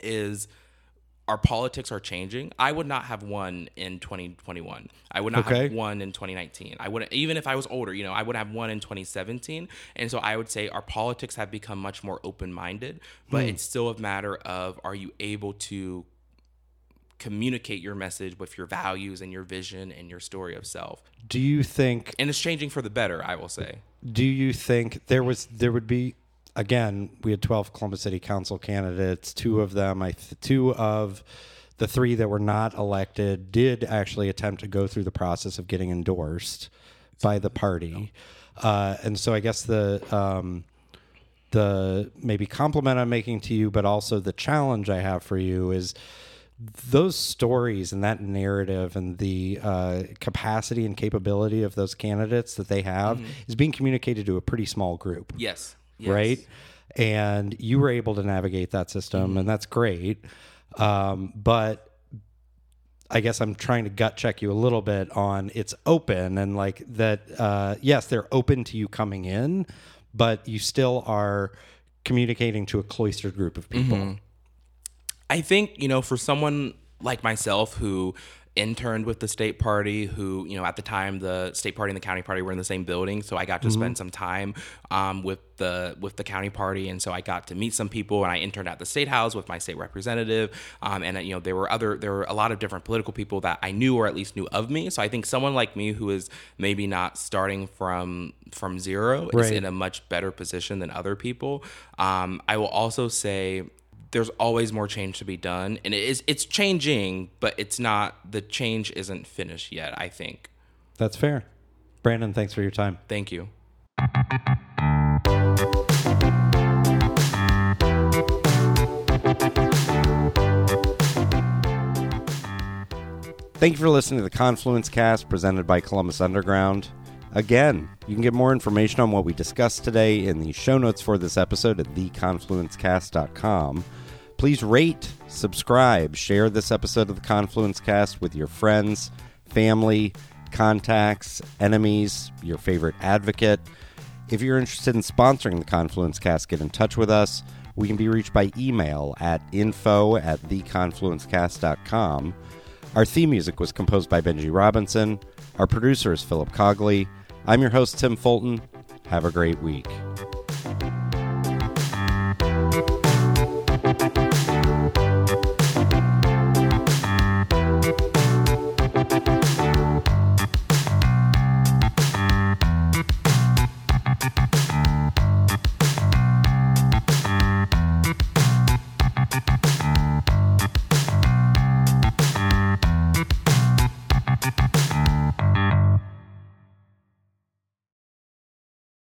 is 0.00 0.48
our 1.26 1.36
politics 1.36 1.92
are 1.92 2.00
changing. 2.00 2.52
I 2.58 2.72
would 2.72 2.86
not 2.86 3.04
have 3.04 3.22
won 3.22 3.68
in 3.76 4.00
2021. 4.00 4.88
I 5.12 5.20
would 5.20 5.34
not 5.34 5.46
okay. 5.46 5.64
have 5.64 5.72
won 5.72 6.00
in 6.00 6.12
2019. 6.12 6.76
I 6.80 6.88
wouldn't 6.88 7.12
even 7.12 7.36
if 7.36 7.46
I 7.46 7.54
was 7.54 7.66
older, 7.66 7.92
you 7.92 8.02
know, 8.02 8.12
I 8.12 8.22
would 8.22 8.34
have 8.34 8.50
won 8.50 8.70
in 8.70 8.80
2017. 8.80 9.68
And 9.96 10.10
so 10.10 10.18
I 10.18 10.38
would 10.38 10.50
say 10.50 10.70
our 10.70 10.80
politics 10.80 11.34
have 11.36 11.50
become 11.50 11.78
much 11.78 12.02
more 12.02 12.18
open-minded, 12.24 13.00
but 13.30 13.44
mm. 13.44 13.48
it's 13.50 13.62
still 13.62 13.90
a 13.90 14.00
matter 14.00 14.36
of 14.36 14.80
are 14.84 14.94
you 14.94 15.12
able 15.20 15.52
to 15.52 16.06
communicate 17.18 17.80
your 17.80 17.94
message 17.94 18.38
with 18.38 18.56
your 18.56 18.66
values 18.66 19.20
and 19.20 19.32
your 19.32 19.42
vision 19.42 19.92
and 19.92 20.08
your 20.08 20.20
story 20.20 20.54
of 20.54 20.66
self. 20.66 21.02
Do 21.26 21.40
you 21.40 21.62
think 21.62 22.14
and 22.18 22.30
it's 22.30 22.40
changing 22.40 22.70
for 22.70 22.82
the 22.82 22.90
better, 22.90 23.24
I 23.24 23.34
will 23.36 23.48
say. 23.48 23.80
Do 24.10 24.24
you 24.24 24.52
think 24.52 25.06
there 25.06 25.22
was 25.22 25.46
there 25.46 25.72
would 25.72 25.86
be 25.86 26.14
again, 26.56 27.10
we 27.22 27.30
had 27.30 27.42
12 27.42 27.72
Columbus 27.72 28.00
City 28.02 28.18
Council 28.18 28.58
candidates, 28.58 29.32
two 29.32 29.60
of 29.60 29.72
them 29.72 30.02
I 30.02 30.12
th- 30.12 30.40
two 30.40 30.74
of 30.74 31.22
the 31.78 31.86
three 31.86 32.14
that 32.16 32.28
were 32.28 32.40
not 32.40 32.74
elected 32.74 33.52
did 33.52 33.84
actually 33.84 34.28
attempt 34.28 34.60
to 34.62 34.68
go 34.68 34.86
through 34.86 35.04
the 35.04 35.12
process 35.12 35.58
of 35.58 35.68
getting 35.68 35.90
endorsed 35.90 36.68
by 37.22 37.38
the 37.38 37.50
party. 37.50 38.12
Uh, 38.56 38.96
and 39.04 39.18
so 39.18 39.32
I 39.32 39.40
guess 39.40 39.62
the 39.62 40.02
um, 40.14 40.64
the 41.52 42.10
maybe 42.20 42.46
compliment 42.46 42.98
I'm 42.98 43.08
making 43.08 43.40
to 43.42 43.54
you, 43.54 43.70
but 43.70 43.84
also 43.84 44.18
the 44.20 44.32
challenge 44.32 44.90
I 44.90 45.00
have 45.00 45.22
for 45.22 45.38
you 45.38 45.70
is 45.70 45.94
those 46.60 47.14
stories 47.14 47.92
and 47.92 48.02
that 48.02 48.20
narrative 48.20 48.96
and 48.96 49.18
the 49.18 49.60
uh, 49.62 50.02
capacity 50.20 50.84
and 50.84 50.96
capability 50.96 51.62
of 51.62 51.74
those 51.76 51.94
candidates 51.94 52.54
that 52.56 52.68
they 52.68 52.82
have 52.82 53.18
mm-hmm. 53.18 53.30
is 53.46 53.54
being 53.54 53.70
communicated 53.70 54.26
to 54.26 54.36
a 54.36 54.40
pretty 54.40 54.66
small 54.66 54.96
group. 54.96 55.32
Yes. 55.36 55.76
yes. 55.98 56.10
Right. 56.10 56.46
And 56.96 57.54
you 57.60 57.78
were 57.78 57.90
able 57.90 58.16
to 58.16 58.22
navigate 58.22 58.72
that 58.72 58.90
system, 58.90 59.30
mm-hmm. 59.30 59.38
and 59.38 59.48
that's 59.48 59.66
great. 59.66 60.24
Um, 60.76 61.32
but 61.36 61.88
I 63.10 63.20
guess 63.20 63.40
I'm 63.40 63.54
trying 63.54 63.84
to 63.84 63.90
gut 63.90 64.16
check 64.16 64.42
you 64.42 64.50
a 64.50 64.54
little 64.54 64.82
bit 64.82 65.10
on 65.16 65.50
it's 65.54 65.74
open 65.86 66.38
and 66.38 66.56
like 66.56 66.82
that. 66.94 67.22
Uh, 67.38 67.76
yes, 67.80 68.06
they're 68.06 68.26
open 68.32 68.64
to 68.64 68.76
you 68.76 68.88
coming 68.88 69.24
in, 69.26 69.66
but 70.12 70.46
you 70.48 70.58
still 70.58 71.04
are 71.06 71.52
communicating 72.04 72.66
to 72.66 72.78
a 72.80 72.82
cloistered 72.82 73.36
group 73.36 73.56
of 73.56 73.68
people. 73.70 73.96
Mm-hmm. 73.96 74.14
I 75.30 75.40
think, 75.40 75.72
you 75.76 75.88
know, 75.88 76.02
for 76.02 76.16
someone 76.16 76.74
like 77.00 77.22
myself 77.22 77.74
who 77.74 78.14
interned 78.58 79.06
with 79.06 79.20
the 79.20 79.28
state 79.28 79.58
party 79.58 80.06
who 80.06 80.44
you 80.48 80.56
know 80.56 80.64
at 80.64 80.76
the 80.76 80.82
time 80.82 81.20
the 81.20 81.52
state 81.52 81.76
party 81.76 81.90
and 81.90 81.96
the 81.96 82.00
county 82.00 82.22
party 82.22 82.42
were 82.42 82.50
in 82.50 82.58
the 82.58 82.64
same 82.64 82.82
building 82.82 83.22
so 83.22 83.36
i 83.36 83.44
got 83.44 83.62
to 83.62 83.68
mm-hmm. 83.68 83.80
spend 83.80 83.96
some 83.96 84.10
time 84.10 84.52
um, 84.90 85.22
with 85.22 85.38
the 85.58 85.96
with 86.00 86.16
the 86.16 86.24
county 86.24 86.50
party 86.50 86.88
and 86.88 87.00
so 87.00 87.12
i 87.12 87.20
got 87.20 87.46
to 87.46 87.54
meet 87.54 87.72
some 87.72 87.88
people 87.88 88.24
and 88.24 88.32
i 88.32 88.36
interned 88.36 88.68
at 88.68 88.78
the 88.78 88.84
state 88.84 89.08
house 89.08 89.34
with 89.34 89.48
my 89.48 89.58
state 89.58 89.76
representative 89.76 90.50
um, 90.82 91.02
and 91.02 91.16
you 91.24 91.32
know 91.32 91.40
there 91.40 91.54
were 91.54 91.70
other 91.70 91.96
there 91.96 92.12
were 92.12 92.24
a 92.24 92.34
lot 92.34 92.50
of 92.50 92.58
different 92.58 92.84
political 92.84 93.12
people 93.12 93.40
that 93.40 93.58
i 93.62 93.70
knew 93.70 93.96
or 93.96 94.06
at 94.06 94.14
least 94.14 94.34
knew 94.34 94.48
of 94.50 94.70
me 94.70 94.90
so 94.90 95.00
i 95.00 95.08
think 95.08 95.24
someone 95.24 95.54
like 95.54 95.76
me 95.76 95.92
who 95.92 96.10
is 96.10 96.28
maybe 96.58 96.86
not 96.86 97.16
starting 97.16 97.66
from 97.66 98.32
from 98.50 98.78
zero 98.78 99.30
right. 99.32 99.44
is 99.44 99.50
in 99.52 99.64
a 99.64 99.70
much 99.70 100.08
better 100.08 100.32
position 100.32 100.80
than 100.80 100.90
other 100.90 101.14
people 101.14 101.62
um, 101.98 102.42
i 102.48 102.56
will 102.56 102.68
also 102.68 103.06
say 103.06 103.62
there's 104.10 104.28
always 104.30 104.72
more 104.72 104.88
change 104.88 105.18
to 105.18 105.24
be 105.24 105.36
done. 105.36 105.78
And 105.84 105.94
it 105.94 106.02
is 106.02 106.22
it's 106.26 106.44
changing 106.44 107.30
but 107.40 107.54
it's 107.58 107.78
not 107.78 108.16
the 108.30 108.40
change 108.40 108.92
isn't 108.92 109.26
finished 109.26 109.72
yet 109.72 109.94
i 109.98 110.08
think. 110.08 110.50
That's 110.96 111.16
fair. 111.16 111.44
Brandon 112.02 112.32
thanks 112.32 112.54
for 112.54 112.62
your 112.62 112.70
time. 112.70 112.98
Thank 113.08 113.32
you. 113.32 113.48
Thank 123.54 123.72
you 123.72 123.78
for 123.78 123.88
listening 123.88 124.18
to 124.18 124.22
the 124.22 124.30
Confluence 124.30 124.88
Cast 124.88 125.28
presented 125.28 125.66
by 125.66 125.80
Columbus 125.80 126.20
Underground. 126.20 126.88
Again, 127.32 127.88
you 128.06 128.14
can 128.14 128.22
get 128.22 128.32
more 128.32 128.52
information 128.52 129.00
on 129.00 129.10
what 129.10 129.24
we 129.24 129.32
discussed 129.32 129.82
today 129.82 130.26
in 130.26 130.38
the 130.38 130.52
show 130.52 130.78
notes 130.78 131.02
for 131.02 131.18
this 131.18 131.36
episode 131.36 131.80
at 131.80 131.86
theconfluencecast.com. 131.94 133.84
Please 134.38 134.62
rate, 134.62 135.10
subscribe, 135.26 136.14
share 136.14 136.48
this 136.48 136.70
episode 136.70 137.10
of 137.10 137.16
the 137.16 137.26
Confluence 137.26 137.80
Cast 137.80 138.20
with 138.20 138.36
your 138.36 138.46
friends, 138.46 139.10
family, 139.48 140.12
contacts, 140.52 141.42
enemies, 141.58 142.30
your 142.40 142.56
favorite 142.56 142.94
advocate. 143.00 143.58
If 144.30 144.40
you're 144.40 144.58
interested 144.58 144.94
in 144.94 145.02
sponsoring 145.02 145.58
the 145.58 145.64
Confluence 145.64 146.20
Cast, 146.20 146.48
get 146.48 146.60
in 146.60 146.70
touch 146.70 146.96
with 146.96 147.10
us. 147.10 147.42
We 147.74 147.88
can 147.88 147.96
be 147.96 148.08
reached 148.08 148.32
by 148.32 148.52
email 148.56 149.16
at 149.18 149.42
info 149.50 150.18
at 150.18 150.40
theconfluencecast.com. 150.42 152.34
Our 152.94 153.04
theme 153.04 153.30
music 153.30 153.58
was 153.58 153.72
composed 153.72 154.08
by 154.08 154.20
Benji 154.20 154.54
Robinson. 154.54 155.18
Our 155.58 155.66
producer 155.66 156.12
is 156.12 156.22
Philip 156.22 156.52
Cogley. 156.52 157.08
I'm 157.46 157.60
your 157.60 157.70
host, 157.70 157.98
Tim 157.98 158.14
Fulton. 158.14 158.62
Have 159.08 159.24
a 159.24 159.32
great 159.32 159.60
week. 159.62 159.88